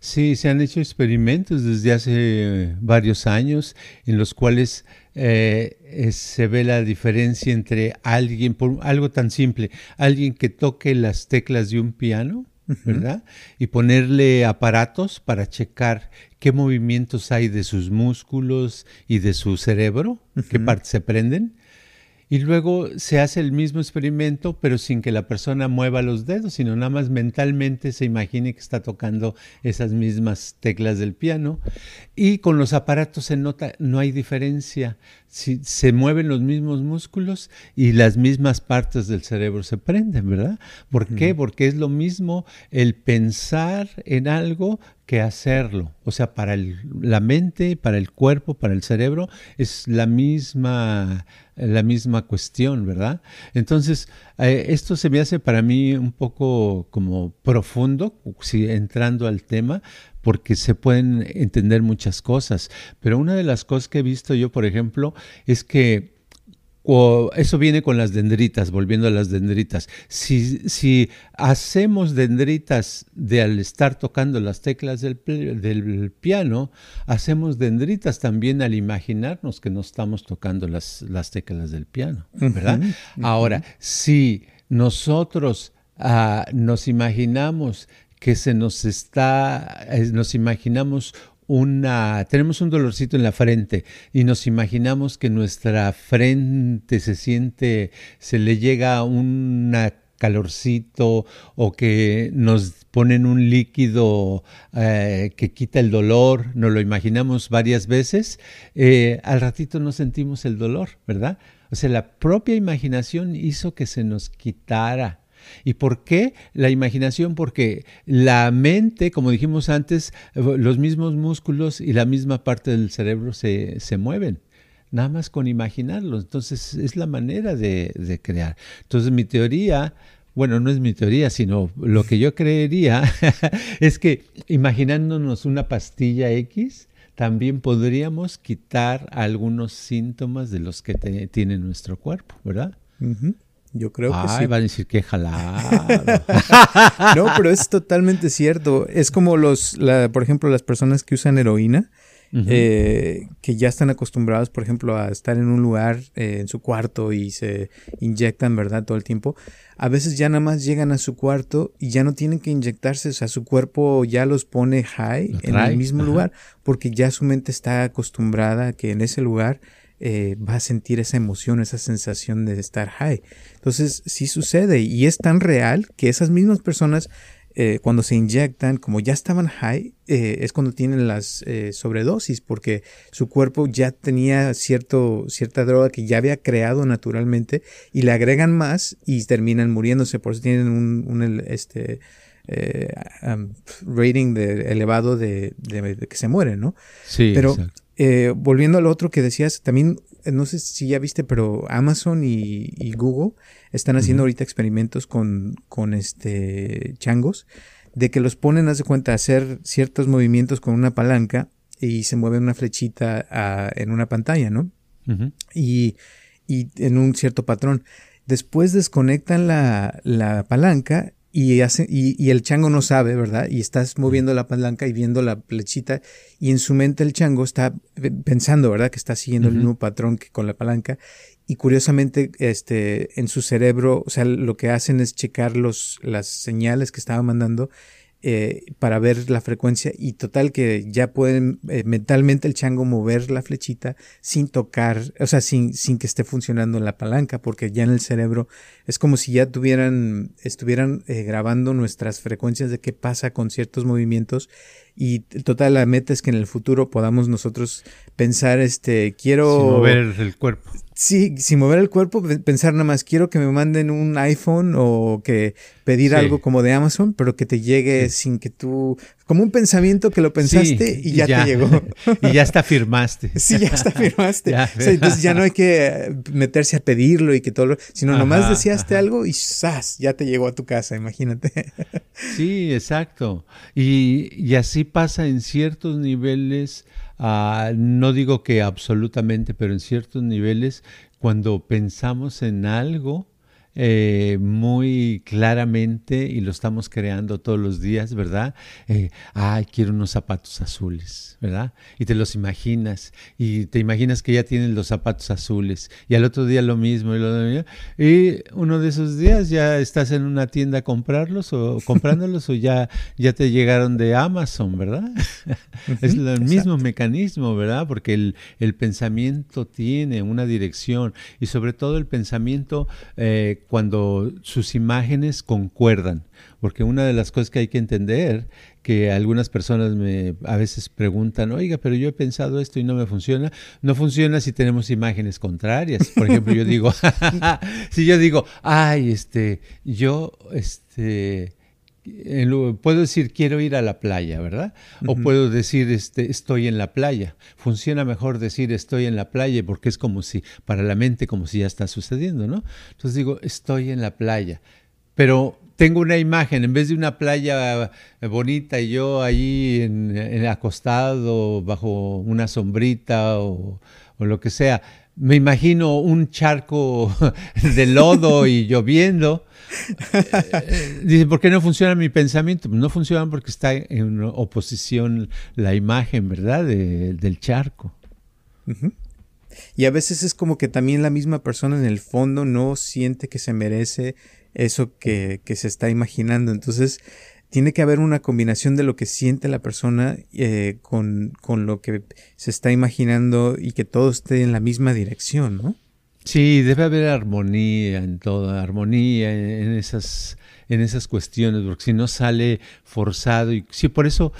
Sí, 0.00 0.36
se 0.36 0.48
han 0.48 0.60
hecho 0.60 0.80
experimentos 0.80 1.64
desde 1.64 1.92
hace 1.92 2.74
varios 2.80 3.26
años 3.26 3.76
en 4.04 4.18
los 4.18 4.34
cuales 4.34 4.84
eh, 5.14 6.10
se 6.12 6.46
ve 6.46 6.64
la 6.64 6.82
diferencia 6.82 7.52
entre 7.52 7.94
alguien, 8.02 8.54
por 8.54 8.78
algo 8.82 9.10
tan 9.10 9.30
simple, 9.30 9.70
alguien 9.96 10.34
que 10.34 10.48
toque 10.48 10.94
las 10.94 11.28
teclas 11.28 11.70
de 11.70 11.80
un 11.80 11.92
piano, 11.92 12.46
¿verdad? 12.84 13.22
Y 13.58 13.68
ponerle 13.68 14.44
aparatos 14.44 15.20
para 15.20 15.48
checar 15.48 16.10
qué 16.38 16.52
movimientos 16.52 17.30
hay 17.30 17.48
de 17.48 17.62
sus 17.62 17.90
músculos 17.90 18.86
y 19.06 19.20
de 19.20 19.34
su 19.34 19.56
cerebro, 19.56 20.20
qué 20.50 20.58
partes 20.58 20.88
se 20.88 21.00
prenden 21.00 21.55
y 22.28 22.40
luego 22.40 22.88
se 22.96 23.20
hace 23.20 23.38
el 23.38 23.52
mismo 23.52 23.80
experimento, 23.80 24.58
pero 24.58 24.78
sin 24.78 25.00
que 25.00 25.12
la 25.12 25.28
persona 25.28 25.68
mueva 25.68 26.02
los 26.02 26.26
dedos, 26.26 26.54
sino 26.54 26.74
nada 26.74 26.90
más 26.90 27.08
mentalmente 27.08 27.92
se 27.92 28.04
imagine 28.04 28.52
que 28.52 28.60
está 28.60 28.82
tocando 28.82 29.36
esas 29.62 29.92
mismas 29.92 30.56
teclas 30.58 30.98
del 30.98 31.14
piano. 31.14 31.60
Y 32.16 32.38
con 32.38 32.58
los 32.58 32.72
aparatos 32.72 33.26
se 33.26 33.36
nota, 33.36 33.74
no 33.78 34.00
hay 34.00 34.10
diferencia. 34.10 34.96
Si, 35.28 35.60
se 35.62 35.92
mueven 35.92 36.28
los 36.28 36.40
mismos 36.40 36.82
músculos 36.82 37.50
y 37.74 37.92
las 37.92 38.16
mismas 38.16 38.60
partes 38.60 39.06
del 39.06 39.22
cerebro 39.22 39.62
se 39.62 39.76
prenden, 39.76 40.28
¿verdad? 40.28 40.58
¿Por 40.90 41.06
qué? 41.06 41.34
Porque 41.34 41.66
es 41.66 41.74
lo 41.74 41.88
mismo 41.88 42.46
el 42.70 42.94
pensar 42.94 43.88
en 44.04 44.28
algo 44.28 44.80
que 45.06 45.20
hacerlo. 45.20 45.92
O 46.04 46.10
sea, 46.10 46.34
para 46.34 46.56
la 46.56 47.20
mente, 47.20 47.76
para 47.76 47.98
el 47.98 48.10
cuerpo, 48.10 48.54
para 48.54 48.74
el 48.74 48.82
cerebro, 48.82 49.28
es 49.56 49.86
la 49.86 50.06
misma 50.06 51.26
la 51.56 51.82
misma 51.82 52.26
cuestión, 52.26 52.86
¿verdad? 52.86 53.22
Entonces, 53.54 54.08
eh, 54.38 54.66
esto 54.68 54.94
se 54.94 55.08
me 55.08 55.20
hace 55.20 55.38
para 55.38 55.62
mí 55.62 55.94
un 55.94 56.12
poco 56.12 56.86
como 56.90 57.30
profundo, 57.42 58.20
si 58.40 58.70
entrando 58.70 59.26
al 59.26 59.42
tema, 59.42 59.82
porque 60.26 60.56
se 60.56 60.74
pueden 60.74 61.24
entender 61.36 61.82
muchas 61.82 62.20
cosas. 62.20 62.68
Pero 62.98 63.16
una 63.16 63.36
de 63.36 63.44
las 63.44 63.64
cosas 63.64 63.86
que 63.86 64.00
he 64.00 64.02
visto 64.02 64.34
yo, 64.34 64.50
por 64.50 64.64
ejemplo, 64.64 65.14
es 65.46 65.62
que 65.62 66.16
eso 67.36 67.58
viene 67.58 67.80
con 67.80 67.96
las 67.96 68.12
dendritas, 68.12 68.72
volviendo 68.72 69.06
a 69.06 69.12
las 69.12 69.30
dendritas. 69.30 69.88
Si, 70.08 70.68
si 70.68 71.10
hacemos 71.34 72.16
dendritas 72.16 73.06
de 73.14 73.40
al 73.40 73.60
estar 73.60 74.00
tocando 74.00 74.40
las 74.40 74.62
teclas 74.62 75.00
del, 75.00 75.20
del, 75.24 76.10
piano, 76.10 76.72
hacemos 77.06 77.56
dendritas 77.56 78.18
también 78.18 78.62
al 78.62 78.74
imaginarnos 78.74 79.60
que 79.60 79.70
no 79.70 79.80
estamos 79.80 80.24
tocando 80.24 80.66
las, 80.66 81.02
las 81.02 81.30
teclas 81.30 81.70
del 81.70 81.86
piano, 81.86 82.26
¿verdad? 82.32 82.80
Ahora, 83.22 83.62
si 83.78 84.42
nosotros 84.68 85.72
ah, 85.98 86.46
nos 86.52 86.88
imaginamos 86.88 87.88
que 88.18 88.34
se 88.34 88.54
nos 88.54 88.84
está, 88.84 89.86
eh, 89.90 90.10
nos 90.12 90.34
imaginamos 90.34 91.14
una, 91.46 92.26
tenemos 92.28 92.60
un 92.60 92.70
dolorcito 92.70 93.16
en 93.16 93.22
la 93.22 93.32
frente 93.32 93.84
y 94.12 94.24
nos 94.24 94.46
imaginamos 94.46 95.16
que 95.18 95.30
nuestra 95.30 95.92
frente 95.92 97.00
se 97.00 97.14
siente, 97.14 97.92
se 98.18 98.38
le 98.38 98.58
llega 98.58 99.02
un 99.04 99.72
calorcito 100.18 101.26
o 101.54 101.72
que 101.72 102.30
nos 102.32 102.86
ponen 102.90 103.26
un 103.26 103.50
líquido 103.50 104.44
eh, 104.74 105.32
que 105.36 105.52
quita 105.52 105.78
el 105.78 105.90
dolor, 105.90 106.56
nos 106.56 106.72
lo 106.72 106.80
imaginamos 106.80 107.50
varias 107.50 107.86
veces, 107.86 108.40
eh, 108.74 109.20
al 109.22 109.40
ratito 109.40 109.78
no 109.78 109.92
sentimos 109.92 110.44
el 110.44 110.58
dolor, 110.58 110.90
¿verdad? 111.06 111.38
O 111.70 111.76
sea, 111.76 111.90
la 111.90 112.16
propia 112.18 112.54
imaginación 112.54 113.36
hizo 113.36 113.74
que 113.74 113.86
se 113.86 114.04
nos 114.04 114.30
quitara 114.30 115.20
¿Y 115.64 115.74
por 115.74 116.04
qué 116.04 116.34
la 116.52 116.70
imaginación? 116.70 117.34
Porque 117.34 117.84
la 118.04 118.50
mente, 118.50 119.10
como 119.10 119.30
dijimos 119.30 119.68
antes, 119.68 120.12
los 120.34 120.78
mismos 120.78 121.14
músculos 121.14 121.80
y 121.80 121.92
la 121.92 122.04
misma 122.04 122.44
parte 122.44 122.70
del 122.70 122.90
cerebro 122.90 123.32
se, 123.32 123.80
se 123.80 123.96
mueven 123.96 124.40
nada 124.90 125.08
más 125.08 125.30
con 125.30 125.46
imaginarlo. 125.46 126.18
Entonces 126.18 126.74
es 126.74 126.96
la 126.96 127.06
manera 127.06 127.54
de, 127.54 127.92
de, 127.94 128.18
crear. 128.20 128.56
Entonces 128.82 129.10
mi 129.10 129.24
teoría, 129.24 129.94
bueno, 130.34 130.60
no 130.60 130.70
es 130.70 130.80
mi 130.80 130.94
teoría, 130.94 131.30
sino 131.30 131.70
lo 131.76 132.04
que 132.04 132.18
yo 132.18 132.34
creería 132.34 133.02
es 133.80 133.98
que 133.98 134.24
imaginándonos 134.48 135.44
una 135.44 135.68
pastilla 135.68 136.30
X, 136.32 136.88
también 137.16 137.60
podríamos 137.60 138.36
quitar 138.38 139.08
algunos 139.10 139.72
síntomas 139.72 140.50
de 140.50 140.60
los 140.60 140.82
que 140.82 140.94
tiene 141.30 141.58
nuestro 141.58 141.98
cuerpo, 141.98 142.36
¿verdad? 142.44 142.76
Yo 143.78 143.92
creo 143.92 144.12
que 144.12 144.28
sí. 144.28 144.46
va 144.46 144.56
a 144.56 144.60
decir 144.60 144.86
que 144.86 145.02
jalado. 145.02 145.86
no, 147.16 147.26
pero 147.36 147.50
es 147.50 147.68
totalmente 147.68 148.30
cierto. 148.30 148.86
Es 148.88 149.10
como 149.10 149.36
los, 149.36 149.76
la, 149.78 150.10
por 150.10 150.22
ejemplo, 150.22 150.48
las 150.50 150.62
personas 150.62 151.02
que 151.02 151.14
usan 151.14 151.38
heroína, 151.38 151.90
eh, 152.32 153.28
que 153.40 153.56
ya 153.56 153.68
están 153.68 153.88
acostumbrados, 153.88 154.50
por 154.50 154.62
ejemplo, 154.62 154.96
a 154.96 155.08
estar 155.08 155.36
en 155.36 155.46
un 155.46 155.62
lugar, 155.62 156.00
eh, 156.16 156.38
en 156.40 156.48
su 156.48 156.60
cuarto 156.60 157.12
y 157.12 157.30
se 157.30 157.70
inyectan, 158.00 158.56
¿verdad? 158.56 158.84
Todo 158.84 158.98
el 158.98 159.04
tiempo. 159.04 159.36
A 159.76 159.88
veces 159.88 160.18
ya 160.18 160.28
nada 160.28 160.40
más 160.40 160.64
llegan 160.64 160.92
a 160.92 160.98
su 160.98 161.16
cuarto 161.16 161.72
y 161.78 161.90
ya 161.90 162.04
no 162.04 162.14
tienen 162.14 162.40
que 162.40 162.50
inyectarse, 162.50 163.10
o 163.10 163.12
sea, 163.12 163.28
su 163.28 163.44
cuerpo 163.44 164.04
ya 164.04 164.26
los 164.26 164.44
pone 164.44 164.82
high 164.84 165.38
en 165.42 165.56
el 165.56 165.76
mismo 165.76 166.02
lugar, 166.02 166.32
porque 166.62 166.90
ya 166.90 167.10
su 167.10 167.24
mente 167.24 167.50
está 167.50 167.84
acostumbrada 167.84 168.68
a 168.68 168.72
que 168.72 168.90
en 168.90 169.00
ese 169.00 169.22
lugar 169.22 169.60
eh, 169.98 170.36
va 170.36 170.56
a 170.56 170.60
sentir 170.60 171.00
esa 171.00 171.16
emoción, 171.16 171.60
esa 171.60 171.78
sensación 171.78 172.44
de 172.44 172.60
estar 172.60 172.90
high. 172.90 173.22
Entonces, 173.54 174.02
sí 174.04 174.26
sucede 174.26 174.80
y 174.80 175.06
es 175.06 175.16
tan 175.16 175.40
real 175.40 175.86
que 175.96 176.10
esas 176.10 176.28
mismas 176.28 176.60
personas, 176.60 177.08
eh, 177.54 177.78
cuando 177.82 178.02
se 178.02 178.14
inyectan, 178.14 178.76
como 178.76 179.00
ya 179.00 179.14
estaban 179.14 179.46
high, 179.46 179.94
eh, 180.06 180.38
es 180.40 180.52
cuando 180.52 180.72
tienen 180.72 181.08
las 181.08 181.42
sobredosis, 181.72 182.42
porque 182.42 182.82
su 183.10 183.30
cuerpo 183.30 183.66
ya 183.66 183.90
tenía 183.90 184.52
cierto, 184.52 185.24
cierta 185.28 185.64
droga 185.64 185.88
que 185.88 186.06
ya 186.06 186.18
había 186.18 186.36
creado 186.36 186.84
naturalmente 186.84 187.62
y 187.90 188.02
le 188.02 188.12
agregan 188.12 188.54
más 188.54 188.98
y 189.06 189.24
terminan 189.24 189.70
muriéndose, 189.70 190.18
por 190.18 190.32
eso 190.32 190.42
tienen 190.42 190.68
un, 190.68 191.42
este, 191.46 192.00
rating 193.86 194.34
de, 194.34 194.72
elevado 194.72 195.16
de, 195.16 195.54
que 196.10 196.16
se 196.18 196.28
mueren, 196.28 196.60
¿no? 196.60 196.74
Sí, 197.06 197.32
Pero 197.34 197.56
eh, 197.96 198.32
volviendo 198.36 198.78
al 198.78 198.86
otro 198.86 199.10
que 199.10 199.22
decías, 199.22 199.62
también, 199.62 200.00
eh, 200.24 200.32
no 200.32 200.44
sé 200.44 200.58
si 200.58 200.88
ya 200.88 200.98
viste, 200.98 201.24
pero 201.24 201.64
Amazon 201.70 202.22
y, 202.24 202.92
Google 202.92 203.34
están 203.72 203.96
haciendo 203.96 204.22
ahorita 204.22 204.44
experimentos 204.44 205.06
con, 205.06 205.56
con 205.68 205.94
este 205.94 206.94
changos, 206.98 207.46
de 207.94 208.10
que 208.10 208.20
los 208.20 208.36
ponen, 208.36 208.68
haz 208.68 208.78
de 208.78 208.84
cuenta, 208.84 209.12
a 209.12 209.16
hacer 209.16 209.60
ciertos 209.62 210.08
movimientos 210.08 210.60
con 210.60 210.74
una 210.74 210.94
palanca 210.94 211.48
y 211.80 212.04
se 212.04 212.16
mueve 212.16 212.38
una 212.38 212.54
flechita 212.54 213.26
en 213.74 213.90
una 213.90 214.08
pantalla, 214.08 214.50
¿no? 214.50 214.70
y, 215.54 215.96
y, 216.46 216.68
en 216.76 216.98
un 216.98 217.14
cierto 217.14 217.46
patrón. 217.46 217.84
Después 218.26 218.72
desconectan 218.72 219.46
la, 219.46 220.00
la 220.04 220.44
palanca 220.44 221.12
y, 221.38 221.60
hace, 221.60 221.86
y, 221.86 222.30
el 222.30 222.40
chango 222.40 222.70
no 222.70 222.80
sabe, 222.80 223.14
¿verdad? 223.14 223.48
Y 223.50 223.60
estás 223.60 223.98
moviendo 223.98 224.32
la 224.32 224.46
palanca 224.46 224.86
y 224.86 224.94
viendo 224.94 225.20
la 225.20 225.36
flechita 225.46 226.00
y 226.40 226.50
en 226.50 226.58
su 226.58 226.72
mente 226.72 227.04
el 227.04 227.12
chango 227.12 227.44
está 227.44 227.74
pensando, 228.24 228.70
¿verdad? 228.70 228.90
Que 228.90 228.96
está 228.96 229.16
siguiendo 229.16 229.48
el 229.48 229.56
mismo 229.56 229.78
patrón 229.78 230.16
que 230.16 230.30
con 230.30 230.46
la 230.46 230.54
palanca 230.54 230.96
y 231.46 231.56
curiosamente 231.56 232.30
este 232.38 233.20
en 233.20 233.28
su 233.28 233.42
cerebro, 233.42 234.02
o 234.06 234.08
sea, 234.08 234.24
lo 234.24 234.56
que 234.56 234.70
hacen 234.70 234.98
es 235.00 235.14
checar 235.14 235.58
los 235.58 235.98
las 236.00 236.26
señales 236.26 236.90
que 236.90 237.00
estaba 237.00 237.22
mandando 237.22 237.68
eh, 238.28 238.64
para 238.80 238.98
ver 238.98 239.30
la 239.30 239.40
frecuencia 239.40 239.92
y 239.96 240.14
total 240.14 240.50
que 240.50 240.84
ya 240.88 241.12
pueden 241.12 241.60
eh, 241.68 241.84
mentalmente 241.86 242.48
el 242.48 242.54
chango 242.54 242.84
mover 242.84 243.30
la 243.30 243.40
flechita 243.40 243.94
sin 244.20 244.48
tocar, 244.48 245.00
o 245.20 245.28
sea, 245.28 245.40
sin, 245.40 245.74
sin 245.74 245.96
que 245.96 246.08
esté 246.08 246.24
funcionando 246.24 246.80
la 246.80 246.98
palanca, 246.98 247.40
porque 247.40 247.70
ya 247.70 247.84
en 247.84 247.90
el 247.90 248.00
cerebro 248.00 248.48
es 248.84 248.98
como 248.98 249.16
si 249.16 249.30
ya 249.30 249.46
tuvieran, 249.46 250.34
estuvieran 250.42 251.04
eh, 251.06 251.22
grabando 251.22 251.72
nuestras 251.72 252.20
frecuencias 252.20 252.68
de 252.68 252.80
qué 252.80 252.92
pasa 252.92 253.30
con 253.30 253.48
ciertos 253.48 253.84
movimientos 253.84 254.50
y 254.96 255.20
total 255.20 255.74
la 255.74 255.86
meta 255.86 256.12
es 256.12 256.20
que 256.20 256.30
en 256.30 256.36
el 256.36 256.48
futuro 256.48 256.90
podamos 256.90 257.28
nosotros 257.28 257.84
pensar, 258.16 258.58
este, 258.58 259.14
quiero... 259.14 259.56
Mover 259.70 260.16
el 260.18 260.34
cuerpo. 260.34 260.72
Sí, 260.98 261.34
sin 261.36 261.58
mover 261.58 261.78
el 261.78 261.90
cuerpo, 261.90 262.22
pensar 262.22 262.72
nada 262.72 262.84
más, 262.84 263.04
quiero 263.04 263.28
que 263.28 263.38
me 263.38 263.52
manden 263.52 263.90
un 263.90 264.16
iPhone 264.16 264.72
o 264.78 265.20
que 265.22 265.54
pedir 265.84 266.14
algo 266.14 266.40
como 266.40 266.62
de 266.62 266.72
Amazon, 266.72 267.12
pero 267.12 267.36
que 267.36 267.44
te 267.44 267.60
llegue 267.60 268.08
sin 268.08 268.38
que 268.38 268.48
tú, 268.48 268.96
como 269.26 269.42
un 269.42 269.50
pensamiento 269.50 270.10
que 270.10 270.22
lo 270.22 270.32
pensaste 270.32 270.98
y, 271.04 271.12
ya, 271.12 271.26
te 271.26 271.44
llegó. 271.44 271.68
y 272.22 272.32
ya 272.32 272.42
está 272.42 272.62
firmaste. 272.62 273.30
Sí, 273.36 273.58
ya 273.58 273.68
está 273.68 273.90
firmaste. 273.90 274.56
entonces 274.78 275.20
ya 275.20 275.34
no 275.34 275.42
hay 275.42 275.50
que 275.50 276.16
meterse 276.32 276.76
a 276.76 276.80
pedirlo 276.80 277.34
y 277.34 277.42
que 277.42 277.52
todo 277.52 277.66
lo, 277.66 277.76
sino 277.92 278.16
nomás 278.16 278.48
deseaste 278.48 278.96
algo 278.96 279.26
y 279.26 279.34
¡zas! 279.34 279.98
ya 279.98 280.14
te 280.14 280.24
llegó 280.24 280.46
a 280.46 280.54
tu 280.54 280.64
casa, 280.64 280.96
imagínate. 280.96 281.74
sí, 282.14 282.72
exacto. 282.72 283.44
Y, 283.74 284.30
y 284.34 284.54
así 284.54 284.84
pasa 284.84 285.26
en 285.26 285.42
ciertos 285.42 285.98
niveles 285.98 286.86
Ah, 287.18 287.72
no 287.74 288.12
digo 288.12 288.42
que 288.42 288.62
absolutamente, 288.62 289.54
pero 289.54 289.72
en 289.72 289.80
ciertos 289.80 290.22
niveles, 290.22 290.84
cuando 291.18 291.66
pensamos 291.66 292.42
en 292.42 292.66
algo, 292.66 293.26
eh, 293.76 294.38
muy 294.40 295.22
claramente 295.26 296.26
y 296.26 296.40
lo 296.40 296.50
estamos 296.50 296.88
creando 296.88 297.38
todos 297.40 297.58
los 297.58 297.80
días, 297.80 298.14
¿verdad? 298.14 298.54
Eh, 298.88 299.10
ay, 299.34 299.66
quiero 299.66 299.92
unos 299.92 300.10
zapatos 300.10 300.62
azules, 300.62 301.36
¿verdad? 301.42 301.74
Y 301.98 302.06
te 302.06 302.14
los 302.14 302.34
imaginas 302.34 303.12
y 303.36 303.66
te 303.66 303.78
imaginas 303.78 304.22
que 304.22 304.32
ya 304.32 304.44
tienes 304.44 304.70
los 304.70 304.86
zapatos 304.86 305.30
azules 305.30 305.90
y 306.08 306.14
al 306.14 306.24
otro 306.24 306.46
día 306.46 306.62
lo 306.62 306.78
mismo 306.78 307.14
y, 307.14 307.18
lo, 307.18 307.64
y 307.98 308.42
uno 308.54 308.78
de 308.78 308.88
esos 308.88 309.18
días 309.18 309.50
ya 309.50 309.78
estás 309.78 310.10
en 310.10 310.22
una 310.22 310.46
tienda 310.46 310.78
a 310.78 310.82
comprarlos 310.82 311.52
o 311.52 311.78
comprándolos 311.84 312.48
o 312.48 312.54
ya, 312.54 312.88
ya 313.18 313.34
te 313.34 313.50
llegaron 313.50 313.98
de 313.98 314.14
Amazon, 314.14 314.78
¿verdad? 314.78 315.10
es 316.00 316.14
el 316.14 316.40
mismo 316.40 316.78
mecanismo, 316.78 317.54
¿verdad? 317.56 317.86
Porque 317.86 318.14
el, 318.14 318.36
el, 318.58 318.74
pensamiento 318.74 319.66
tiene 319.66 320.22
una 320.22 320.46
dirección 320.46 321.14
y 321.40 321.46
sobre 321.46 321.72
todo 321.72 321.98
el 321.98 322.06
pensamiento 322.06 322.88
eh, 323.16 323.64
cuando 323.68 324.32
sus 324.42 324.74
imágenes 324.74 325.42
concuerdan. 325.42 326.24
Porque 326.60 326.84
una 326.84 327.04
de 327.04 327.12
las 327.12 327.32
cosas 327.32 327.50
que 327.50 327.60
hay 327.60 327.68
que 327.68 327.78
entender, 327.78 328.48
que 328.82 329.10
algunas 329.10 329.48
personas 329.48 329.94
me 329.94 330.34
a 330.44 330.56
veces 330.56 330.88
preguntan, 330.88 331.52
oiga, 331.52 331.78
pero 331.78 331.94
yo 331.94 332.08
he 332.08 332.12
pensado 332.12 332.60
esto 332.60 332.78
y 332.78 332.84
no 332.84 332.94
me 332.94 333.06
funciona. 333.06 333.52
No 333.82 333.94
funciona 333.94 334.40
si 334.40 334.52
tenemos 334.52 334.90
imágenes 334.90 335.38
contrarias. 335.38 336.12
Por 336.14 336.28
ejemplo, 336.28 336.54
yo 336.54 336.64
digo, 336.64 336.92
si 337.90 338.06
yo 338.06 338.18
digo, 338.18 338.44
ay, 338.62 339.10
este, 339.10 339.60
yo, 339.84 340.32
este, 340.52 341.55
puedo 342.82 343.00
decir 343.00 343.32
quiero 343.32 343.60
ir 343.60 343.76
a 343.76 343.82
la 343.82 344.00
playa, 344.00 344.40
¿verdad? 344.40 344.74
O 345.06 345.16
puedo 345.16 345.50
decir 345.50 345.90
este, 345.90 346.30
estoy 346.30 346.68
en 346.68 346.78
la 346.78 346.92
playa. 346.92 347.36
Funciona 347.56 348.04
mejor 348.04 348.38
decir 348.38 348.72
estoy 348.72 349.06
en 349.06 349.16
la 349.16 349.30
playa 349.30 349.62
porque 349.64 349.88
es 349.88 349.98
como 349.98 350.22
si, 350.22 350.42
para 350.64 350.82
la 350.82 350.94
mente, 350.94 351.26
como 351.26 351.46
si 351.46 351.60
ya 351.60 351.66
está 351.66 351.86
sucediendo, 351.86 352.46
¿no? 352.46 352.64
Entonces 352.90 353.14
digo 353.14 353.38
estoy 353.42 353.90
en 353.90 354.00
la 354.00 354.16
playa. 354.16 354.60
Pero 355.14 355.58
tengo 355.76 356.00
una 356.00 356.16
imagen, 356.16 356.64
en 356.64 356.72
vez 356.72 356.88
de 356.88 356.94
una 356.94 357.18
playa 357.18 357.90
bonita 358.22 358.80
y 358.80 358.90
yo 358.90 359.22
allí 359.22 359.82
en, 359.82 360.46
acostado 360.46 361.62
bajo 361.62 362.16
una 362.16 362.48
sombrita 362.48 363.38
o, 363.38 363.80
o 364.18 364.24
lo 364.24 364.40
que 364.40 364.50
sea, 364.50 364.82
me 365.16 365.34
imagino 365.34 365.98
un 365.98 366.30
charco 366.30 367.14
de 367.74 367.86
lodo 367.86 368.46
y 368.46 368.66
lloviendo 368.66 369.46
Dice, 371.02 371.26
¿por 371.26 371.40
qué 371.40 371.50
no 371.50 371.60
funciona 371.60 371.94
mi 371.94 372.08
pensamiento? 372.08 372.68
No 372.68 372.88
funciona 372.88 373.28
porque 373.28 373.50
está 373.50 373.72
en 373.72 374.22
oposición 374.22 375.28
la 375.54 375.74
imagen, 375.74 376.28
¿verdad? 376.28 376.64
del 376.64 377.40
charco. 377.40 377.94
Y 379.74 379.84
a 379.84 379.90
veces 379.90 380.22
es 380.22 380.34
como 380.34 380.58
que 380.58 380.68
también 380.68 381.02
la 381.02 381.10
misma 381.10 381.42
persona 381.42 381.78
en 381.78 381.84
el 381.84 381.98
fondo 381.98 382.44
no 382.44 382.76
siente 382.76 383.28
que 383.28 383.38
se 383.38 383.52
merece 383.52 384.14
eso 384.54 384.96
que, 384.98 385.40
se 385.44 385.68
está 385.68 385.90
imaginando. 385.90 386.52
Entonces, 386.52 387.00
tiene 387.50 387.72
que 387.72 387.82
haber 387.82 388.00
una 388.00 388.20
combinación 388.20 388.76
de 388.76 388.82
lo 388.82 388.96
que 388.96 389.06
siente 389.06 389.48
la 389.48 389.60
persona 389.60 390.16
eh, 390.32 390.78
con, 390.82 391.32
con, 391.40 391.66
lo 391.66 391.80
que 391.80 392.02
se 392.36 392.50
está 392.50 392.72
imaginando 392.72 393.56
y 393.58 393.72
que 393.72 393.84
todo 393.84 394.10
esté 394.10 394.42
en 394.42 394.52
la 394.52 394.60
misma 394.60 394.92
dirección, 394.92 395.58
¿no? 395.58 395.76
Sí, 396.26 396.62
debe 396.62 396.82
haber 396.82 397.08
armonía 397.08 397.98
en 397.98 398.18
toda, 398.18 398.60
armonía 398.60 399.32
en, 399.32 399.74
esas, 399.74 400.38
en 400.68 400.80
esas 400.80 401.06
cuestiones, 401.06 401.62
porque 401.64 401.84
si 401.84 401.92
no 401.92 402.08
sale 402.08 402.58
forzado. 402.82 403.52
Y 403.52 403.64
sí, 403.70 403.88
por 403.88 404.08
eso 404.08 404.32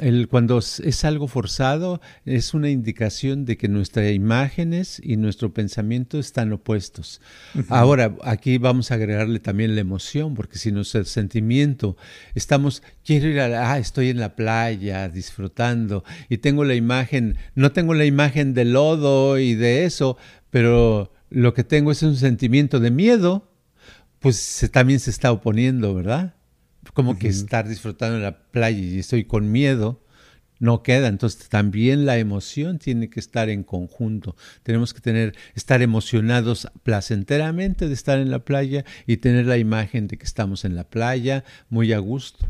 el, 0.00 0.28
cuando 0.28 0.58
es 0.58 1.04
algo 1.04 1.28
forzado 1.28 2.00
es 2.24 2.54
una 2.54 2.70
indicación 2.70 3.44
de 3.44 3.56
que 3.56 3.68
nuestras 3.68 4.12
imágenes 4.12 5.00
y 5.02 5.16
nuestro 5.16 5.52
pensamiento 5.52 6.18
están 6.18 6.52
opuestos. 6.52 7.20
Ahora, 7.68 8.16
aquí 8.22 8.58
vamos 8.58 8.90
a 8.90 8.94
agregarle 8.94 9.40
también 9.40 9.74
la 9.74 9.80
emoción, 9.80 10.34
porque 10.34 10.58
si 10.58 10.72
nuestro 10.72 11.04
sentimiento, 11.04 11.96
estamos, 12.34 12.82
quiero 13.04 13.28
ir 13.28 13.40
a, 13.40 13.72
ah, 13.72 13.78
estoy 13.78 14.08
en 14.08 14.20
la 14.20 14.34
playa 14.34 15.08
disfrutando 15.08 16.04
y 16.28 16.38
tengo 16.38 16.64
la 16.64 16.74
imagen, 16.74 17.36
no 17.54 17.72
tengo 17.72 17.94
la 17.94 18.04
imagen 18.04 18.54
de 18.54 18.64
lodo 18.64 19.38
y 19.38 19.54
de 19.54 19.84
eso, 19.84 20.16
pero 20.50 21.12
lo 21.30 21.54
que 21.54 21.64
tengo 21.64 21.92
es 21.92 22.02
un 22.02 22.16
sentimiento 22.16 22.80
de 22.80 22.90
miedo, 22.90 23.50
pues 24.20 24.68
también 24.72 25.00
se 25.00 25.10
está 25.10 25.32
oponiendo, 25.32 25.94
¿verdad? 25.94 26.34
Como 26.94 27.18
que 27.18 27.28
estar 27.28 27.68
disfrutando 27.68 28.16
en 28.16 28.22
la 28.22 28.38
playa 28.38 28.78
y 28.78 28.98
estoy 28.98 29.24
con 29.24 29.50
miedo, 29.52 30.02
no 30.58 30.82
queda. 30.82 31.08
Entonces 31.08 31.48
también 31.48 32.06
la 32.06 32.18
emoción 32.18 32.78
tiene 32.78 33.10
que 33.10 33.20
estar 33.20 33.48
en 33.48 33.64
conjunto. 33.64 34.36
Tenemos 34.62 34.94
que 34.94 35.00
tener, 35.00 35.34
estar 35.54 35.82
emocionados 35.82 36.68
placenteramente 36.82 37.88
de 37.88 37.94
estar 37.94 38.18
en 38.18 38.30
la 38.30 38.44
playa 38.44 38.84
y 39.06 39.18
tener 39.18 39.46
la 39.46 39.58
imagen 39.58 40.06
de 40.06 40.18
que 40.18 40.24
estamos 40.24 40.64
en 40.64 40.76
la 40.76 40.84
playa 40.84 41.44
muy 41.68 41.92
a 41.92 41.98
gusto. 41.98 42.46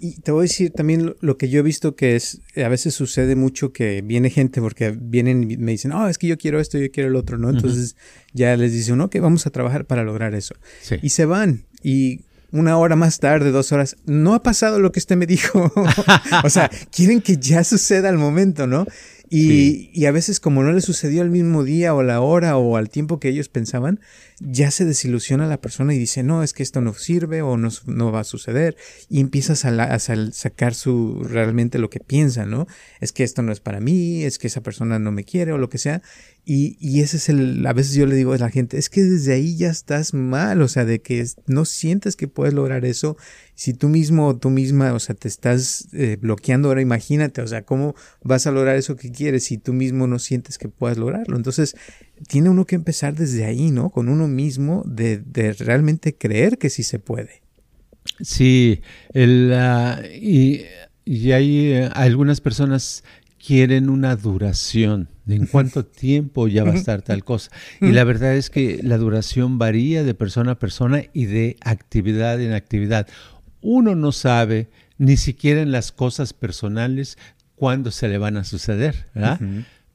Y 0.00 0.20
te 0.20 0.32
voy 0.32 0.40
a 0.40 0.42
decir 0.42 0.72
también 0.72 1.14
lo, 1.20 1.38
que 1.38 1.48
yo 1.48 1.60
he 1.60 1.62
visto 1.62 1.94
que 1.94 2.16
es, 2.16 2.40
a 2.56 2.68
veces 2.68 2.92
sucede 2.94 3.36
mucho 3.36 3.72
que 3.72 4.02
viene 4.02 4.30
gente 4.30 4.60
porque 4.60 4.90
vienen 4.90 5.48
y 5.48 5.56
me 5.56 5.70
dicen, 5.70 5.92
oh, 5.92 6.08
es 6.08 6.18
que 6.18 6.26
yo 6.26 6.36
quiero 6.36 6.58
esto, 6.58 6.76
yo 6.78 6.90
quiero 6.90 7.08
el 7.10 7.16
otro, 7.16 7.38
¿no? 7.38 7.50
Entonces 7.50 7.94
ya 8.32 8.56
les 8.56 8.72
dice 8.72 8.92
uno, 8.92 9.08
que 9.08 9.20
vamos 9.20 9.46
a 9.46 9.50
trabajar 9.50 9.84
para 9.86 10.02
lograr 10.02 10.34
eso. 10.34 10.56
Y 11.02 11.10
se 11.10 11.24
van 11.24 11.66
y 11.84 12.22
una 12.52 12.78
hora 12.78 12.96
más 12.96 13.18
tarde, 13.18 13.50
dos 13.50 13.72
horas, 13.72 13.96
no 14.06 14.34
ha 14.34 14.42
pasado 14.42 14.78
lo 14.78 14.92
que 14.92 14.98
usted 14.98 15.16
me 15.16 15.26
dijo. 15.26 15.72
o 16.44 16.50
sea, 16.50 16.70
quieren 16.90 17.20
que 17.20 17.36
ya 17.36 17.64
suceda 17.64 18.08
al 18.08 18.18
momento, 18.18 18.66
¿no? 18.66 18.86
Y, 19.28 19.90
y, 19.92 20.06
a 20.06 20.12
veces 20.12 20.38
como 20.38 20.62
no 20.62 20.70
le 20.70 20.80
sucedió 20.80 21.20
al 21.20 21.30
mismo 21.30 21.64
día 21.64 21.94
o 21.94 22.04
la 22.04 22.20
hora 22.20 22.56
o 22.56 22.76
al 22.76 22.88
tiempo 22.88 23.18
que 23.18 23.28
ellos 23.28 23.48
pensaban, 23.48 23.98
ya 24.38 24.70
se 24.70 24.84
desilusiona 24.84 25.48
la 25.48 25.60
persona 25.60 25.92
y 25.94 25.98
dice, 25.98 26.22
no, 26.22 26.44
es 26.44 26.52
que 26.52 26.62
esto 26.62 26.80
no 26.80 26.94
sirve 26.94 27.42
o 27.42 27.56
no, 27.56 27.70
no 27.86 28.12
va 28.12 28.20
a 28.20 28.24
suceder. 28.24 28.76
Y 29.08 29.18
empiezas 29.18 29.64
a, 29.64 29.82
a, 29.82 29.98
sacar 29.98 30.74
su 30.74 31.24
realmente 31.24 31.80
lo 31.80 31.90
que 31.90 31.98
piensa, 31.98 32.46
¿no? 32.46 32.68
Es 33.00 33.12
que 33.12 33.24
esto 33.24 33.42
no 33.42 33.50
es 33.50 33.58
para 33.58 33.80
mí, 33.80 34.22
es 34.22 34.38
que 34.38 34.46
esa 34.46 34.62
persona 34.62 35.00
no 35.00 35.10
me 35.10 35.24
quiere 35.24 35.52
o 35.52 35.58
lo 35.58 35.70
que 35.70 35.78
sea. 35.78 36.02
Y, 36.48 36.76
y 36.78 37.00
ese 37.00 37.16
es 37.16 37.28
el, 37.28 37.66
a 37.66 37.72
veces 37.72 37.94
yo 37.94 38.06
le 38.06 38.14
digo 38.14 38.32
a 38.32 38.38
la 38.38 38.50
gente, 38.50 38.78
es 38.78 38.88
que 38.88 39.02
desde 39.02 39.32
ahí 39.32 39.56
ya 39.56 39.68
estás 39.68 40.14
mal, 40.14 40.62
o 40.62 40.68
sea, 40.68 40.84
de 40.84 41.00
que 41.00 41.26
no 41.48 41.64
sientes 41.64 42.14
que 42.14 42.28
puedes 42.28 42.54
lograr 42.54 42.84
eso. 42.84 43.16
Si 43.56 43.74
tú 43.74 43.88
mismo 43.88 44.28
o 44.28 44.36
tú 44.36 44.50
misma, 44.50 44.92
o 44.92 45.00
sea, 45.00 45.16
te 45.16 45.26
estás 45.26 45.88
eh, 45.92 46.16
bloqueando 46.20 46.68
ahora, 46.68 46.80
imagínate, 46.80 47.42
o 47.42 47.48
sea, 47.48 47.62
¿cómo 47.62 47.96
vas 48.22 48.46
a 48.46 48.52
lograr 48.52 48.76
eso 48.76 48.94
que 48.94 49.10
quieres 49.10 49.42
si 49.42 49.58
tú 49.58 49.72
mismo 49.72 50.06
no 50.06 50.20
sientes 50.20 50.56
que 50.56 50.68
puedas 50.68 50.98
lograrlo? 50.98 51.36
Entonces, 51.36 51.74
tiene 52.28 52.48
uno 52.48 52.64
que 52.64 52.76
empezar 52.76 53.16
desde 53.16 53.44
ahí, 53.44 53.72
¿no? 53.72 53.90
Con 53.90 54.08
uno 54.08 54.28
mismo, 54.28 54.84
de, 54.86 55.18
de 55.18 55.52
realmente 55.52 56.14
creer 56.14 56.58
que 56.58 56.70
sí 56.70 56.84
se 56.84 57.00
puede. 57.00 57.42
Sí, 58.20 58.82
el, 59.12 59.52
y, 60.14 60.62
y 61.04 61.32
hay 61.32 61.72
eh, 61.72 61.90
algunas 61.92 62.40
personas 62.40 63.02
quieren 63.44 63.90
una 63.90 64.14
duración 64.14 65.08
de 65.26 65.36
en 65.36 65.46
cuánto 65.46 65.84
tiempo 65.86 66.48
ya 66.48 66.64
va 66.64 66.70
a 66.70 66.76
estar 66.76 67.02
tal 67.02 67.22
cosa. 67.24 67.50
Y 67.80 67.92
la 67.92 68.04
verdad 68.04 68.34
es 68.34 68.48
que 68.48 68.80
la 68.82 68.96
duración 68.96 69.58
varía 69.58 70.02
de 70.02 70.14
persona 70.14 70.52
a 70.52 70.58
persona 70.58 71.02
y 71.12 71.26
de 71.26 71.56
actividad 71.60 72.40
en 72.40 72.54
actividad. 72.54 73.06
Uno 73.60 73.94
no 73.94 74.12
sabe 74.12 74.70
ni 74.96 75.18
siquiera 75.18 75.60
en 75.60 75.72
las 75.72 75.92
cosas 75.92 76.32
personales 76.32 77.18
cuándo 77.56 77.90
se 77.90 78.08
le 78.08 78.18
van 78.18 78.36
a 78.36 78.44
suceder, 78.44 79.06
¿verdad? 79.14 79.40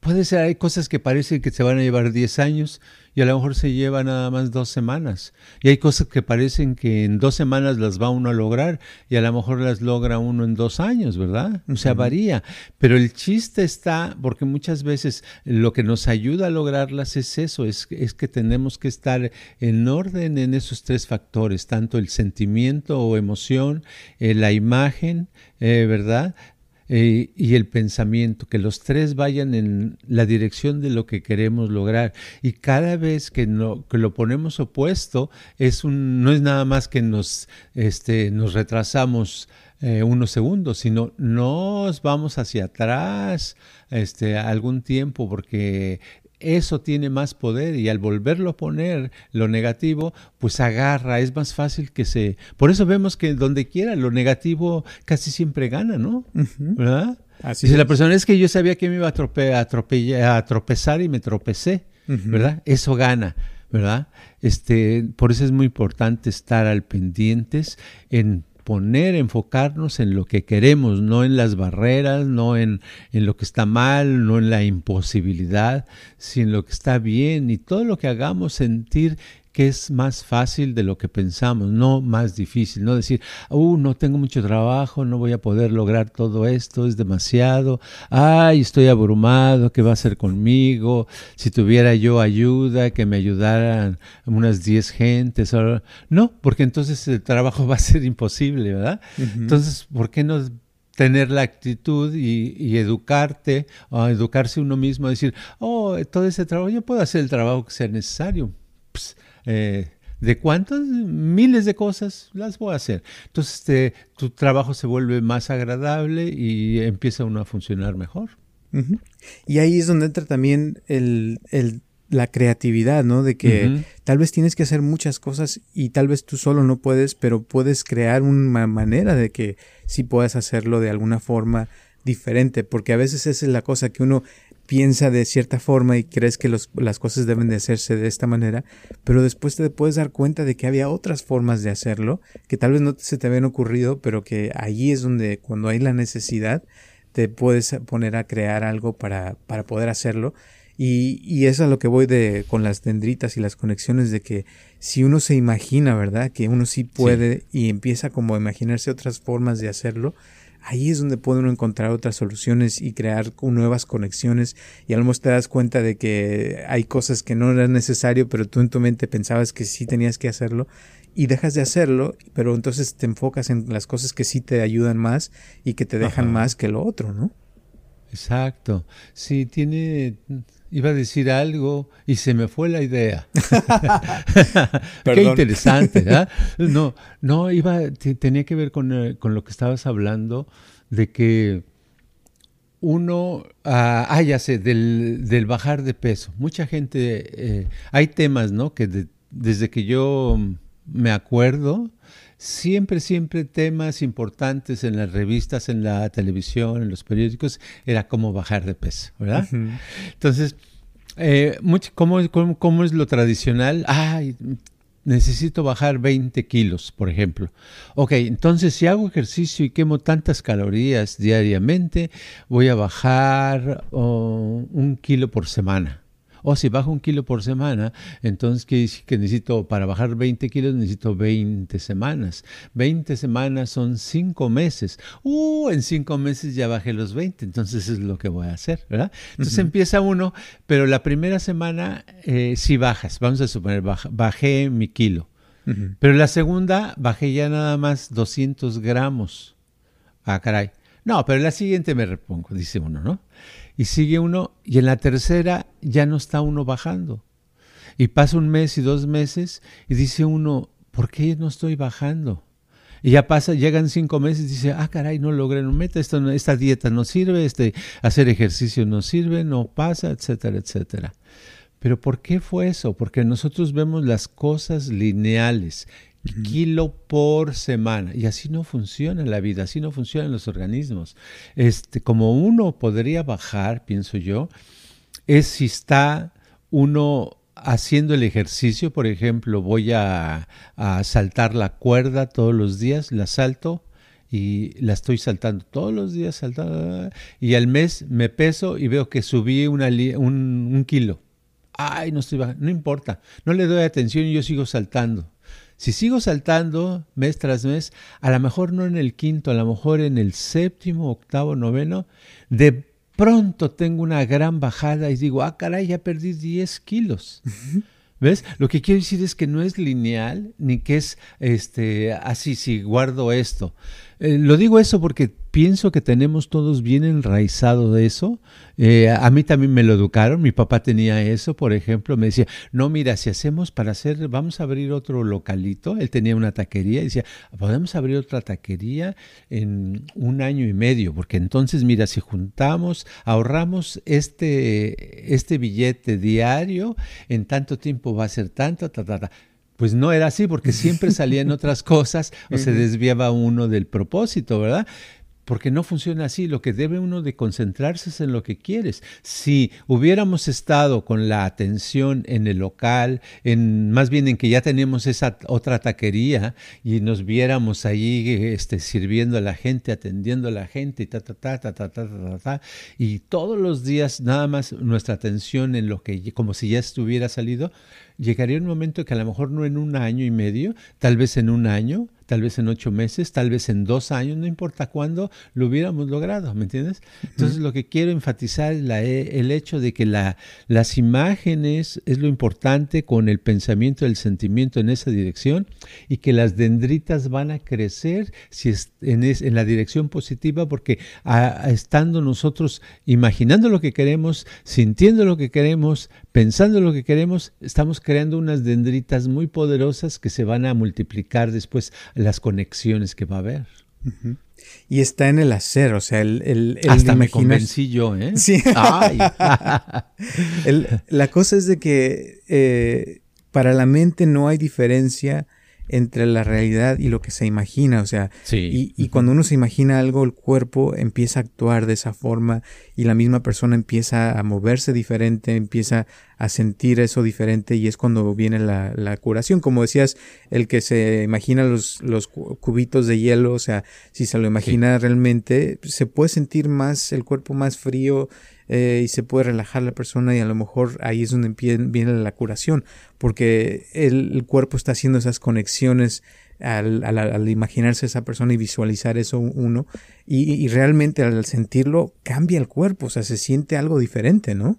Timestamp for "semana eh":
241.38-242.54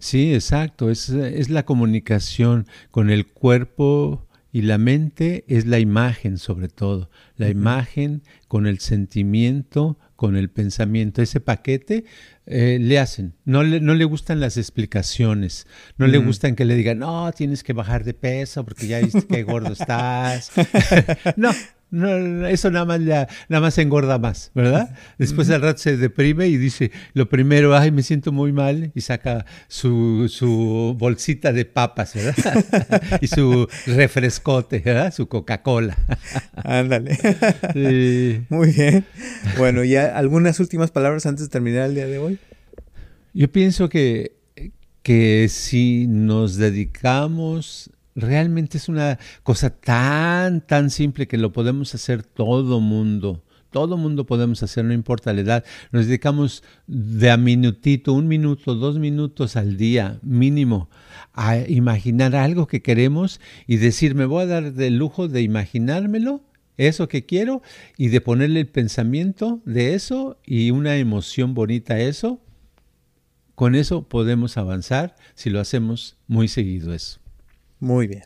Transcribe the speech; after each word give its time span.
Sí, 0.00 0.34
exacto, 0.34 0.90
es, 0.90 1.10
es 1.10 1.48
la 1.48 1.64
comunicación 1.64 2.66
con 2.90 3.10
el 3.10 3.28
cuerpo 3.28 4.26
y 4.50 4.62
la 4.62 4.78
mente 4.78 5.44
es 5.46 5.64
la 5.66 5.78
imagen 5.78 6.38
sobre 6.38 6.66
todo, 6.66 7.08
la 7.36 7.50
imagen 7.50 8.22
con 8.48 8.66
el 8.66 8.80
sentimiento, 8.80 9.96
con 10.22 10.36
el 10.36 10.50
pensamiento. 10.50 11.20
Ese 11.20 11.40
paquete 11.40 12.04
eh, 12.46 12.78
le 12.80 13.00
hacen. 13.00 13.34
No 13.44 13.64
le, 13.64 13.80
no 13.80 13.96
le 13.96 14.04
gustan 14.04 14.38
las 14.38 14.56
explicaciones. 14.56 15.66
No 15.96 16.06
le 16.06 16.18
gustan 16.18 16.54
que 16.54 16.64
le 16.64 16.76
digan, 16.76 17.00
no, 17.00 17.32
tienes 17.32 17.64
que 17.64 17.72
bajar 17.72 18.04
de 18.04 18.14
peso 18.14 18.64
porque 18.64 18.86
ya 18.86 19.00
viste 19.00 19.26
qué 19.26 19.42
gordo 19.42 19.72
estás. 19.80 20.52
no, 21.36 21.50
no, 21.92 22.46
eso 22.46 22.70
nada 22.70 22.86
más, 22.86 23.00
nada 23.00 23.28
más 23.60 23.76
engorda 23.76 24.18
más, 24.18 24.50
¿verdad? 24.54 24.96
Después 25.18 25.50
al 25.50 25.60
rato 25.60 25.78
se 25.78 25.98
deprime 25.98 26.48
y 26.48 26.56
dice, 26.56 26.90
lo 27.12 27.28
primero, 27.28 27.76
ay, 27.76 27.90
me 27.90 28.02
siento 28.02 28.32
muy 28.32 28.50
mal, 28.50 28.90
y 28.94 29.02
saca 29.02 29.44
su, 29.68 30.26
su 30.30 30.96
bolsita 30.98 31.52
de 31.52 31.66
papas, 31.66 32.14
¿verdad? 32.14 33.18
y 33.20 33.26
su 33.26 33.68
refrescote, 33.86 34.78
¿verdad? 34.78 35.12
Su 35.12 35.28
Coca-Cola. 35.28 35.98
Ándale. 36.54 37.18
Muy 38.48 38.72
bien. 38.72 39.04
Bueno, 39.58 39.84
¿ya 39.84 40.16
algunas 40.16 40.60
últimas 40.60 40.90
palabras 40.90 41.26
antes 41.26 41.44
de 41.44 41.50
terminar 41.50 41.90
el 41.90 41.94
día 41.94 42.06
de 42.06 42.16
hoy? 42.16 42.38
Yo 43.34 43.52
pienso 43.52 43.90
que, 43.90 44.32
que 45.02 45.46
si 45.50 46.06
nos 46.08 46.56
dedicamos 46.56 47.90
realmente 48.14 48.78
es 48.78 48.88
una 48.88 49.18
cosa 49.42 49.70
tan, 49.70 50.60
tan 50.60 50.90
simple 50.90 51.26
que 51.28 51.38
lo 51.38 51.52
podemos 51.52 51.94
hacer 51.94 52.22
todo 52.22 52.80
mundo. 52.80 53.42
Todo 53.72 53.96
mundo 53.96 54.26
podemos 54.26 54.62
hacer, 54.62 54.84
no 54.84 54.92
importa 54.92 55.32
la 55.32 55.40
edad. 55.40 55.64
Nos 55.92 56.06
dedicamos 56.06 56.62
de 56.86 57.30
a 57.30 57.38
minutito, 57.38 58.12
un 58.12 58.28
minuto, 58.28 58.74
dos 58.74 58.98
minutos 58.98 59.56
al 59.56 59.78
día 59.78 60.18
mínimo 60.22 60.90
a 61.32 61.56
imaginar 61.56 62.36
algo 62.36 62.66
que 62.66 62.82
queremos 62.82 63.40
y 63.66 63.78
decir, 63.78 64.14
me 64.14 64.26
voy 64.26 64.42
a 64.42 64.46
dar 64.46 64.64
el 64.64 64.96
lujo 64.98 65.26
de 65.26 65.40
imaginármelo, 65.40 66.42
eso 66.76 67.08
que 67.08 67.24
quiero, 67.24 67.62
y 67.96 68.08
de 68.08 68.20
ponerle 68.20 68.60
el 68.60 68.68
pensamiento 68.68 69.62
de 69.64 69.94
eso 69.94 70.38
y 70.44 70.70
una 70.70 70.96
emoción 70.96 71.54
bonita 71.54 71.94
a 71.94 72.00
eso. 72.00 72.40
Con 73.54 73.74
eso 73.74 74.06
podemos 74.06 74.58
avanzar 74.58 75.14
si 75.34 75.48
lo 75.48 75.60
hacemos 75.60 76.18
muy 76.26 76.48
seguido 76.48 76.92
eso. 76.92 77.21
Muy 77.82 78.06
bien. 78.06 78.22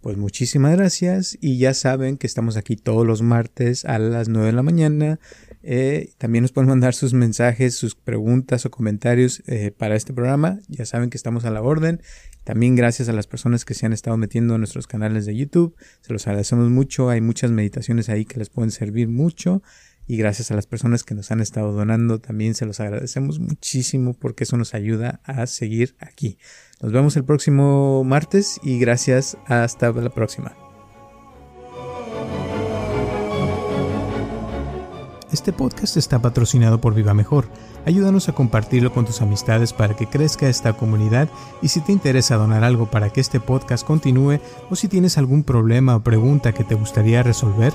Pues 0.00 0.16
muchísimas 0.16 0.76
gracias 0.76 1.38
y 1.40 1.58
ya 1.58 1.74
saben 1.74 2.18
que 2.18 2.26
estamos 2.26 2.56
aquí 2.56 2.74
todos 2.74 3.06
los 3.06 3.22
martes 3.22 3.84
a 3.84 4.00
las 4.00 4.28
9 4.28 4.48
de 4.48 4.52
la 4.52 4.64
mañana. 4.64 5.20
Eh, 5.62 6.10
también 6.18 6.42
nos 6.42 6.50
pueden 6.50 6.68
mandar 6.68 6.92
sus 6.92 7.14
mensajes, 7.14 7.76
sus 7.76 7.94
preguntas 7.94 8.66
o 8.66 8.70
comentarios 8.72 9.44
eh, 9.46 9.70
para 9.70 9.94
este 9.94 10.12
programa. 10.12 10.58
Ya 10.66 10.86
saben 10.86 11.08
que 11.08 11.16
estamos 11.16 11.44
a 11.44 11.52
la 11.52 11.62
orden. 11.62 12.02
También 12.42 12.74
gracias 12.74 13.08
a 13.08 13.12
las 13.12 13.28
personas 13.28 13.64
que 13.64 13.74
se 13.74 13.86
han 13.86 13.92
estado 13.92 14.16
metiendo 14.16 14.56
en 14.56 14.62
nuestros 14.62 14.88
canales 14.88 15.24
de 15.24 15.36
YouTube. 15.36 15.76
Se 16.00 16.12
los 16.12 16.26
agradecemos 16.26 16.68
mucho. 16.68 17.08
Hay 17.08 17.20
muchas 17.20 17.52
meditaciones 17.52 18.08
ahí 18.08 18.24
que 18.24 18.40
les 18.40 18.50
pueden 18.50 18.72
servir 18.72 19.06
mucho. 19.06 19.62
Y 20.06 20.16
gracias 20.16 20.50
a 20.50 20.54
las 20.54 20.66
personas 20.66 21.02
que 21.02 21.14
nos 21.14 21.30
han 21.32 21.40
estado 21.40 21.72
donando, 21.72 22.20
también 22.20 22.54
se 22.54 22.64
los 22.64 22.78
agradecemos 22.80 23.40
muchísimo 23.40 24.14
porque 24.14 24.44
eso 24.44 24.56
nos 24.56 24.74
ayuda 24.74 25.20
a 25.24 25.46
seguir 25.46 25.96
aquí. 25.98 26.38
Nos 26.80 26.92
vemos 26.92 27.16
el 27.16 27.24
próximo 27.24 28.04
martes 28.04 28.60
y 28.62 28.78
gracias. 28.78 29.36
Hasta 29.46 29.90
la 29.92 30.10
próxima. 30.10 30.56
Este 35.32 35.52
podcast 35.52 35.96
está 35.96 36.22
patrocinado 36.22 36.80
por 36.80 36.94
Viva 36.94 37.12
Mejor. 37.12 37.46
Ayúdanos 37.84 38.28
a 38.28 38.32
compartirlo 38.32 38.92
con 38.92 39.04
tus 39.04 39.20
amistades 39.20 39.72
para 39.72 39.94
que 39.94 40.06
crezca 40.06 40.48
esta 40.48 40.72
comunidad 40.74 41.28
y 41.60 41.68
si 41.68 41.80
te 41.80 41.92
interesa 41.92 42.36
donar 42.36 42.64
algo 42.64 42.90
para 42.90 43.10
que 43.10 43.20
este 43.20 43.38
podcast 43.40 43.86
continúe 43.86 44.38
o 44.70 44.76
si 44.76 44.88
tienes 44.88 45.18
algún 45.18 45.42
problema 45.42 45.96
o 45.96 46.00
pregunta 46.00 46.52
que 46.52 46.64
te 46.64 46.74
gustaría 46.74 47.22
resolver, 47.22 47.74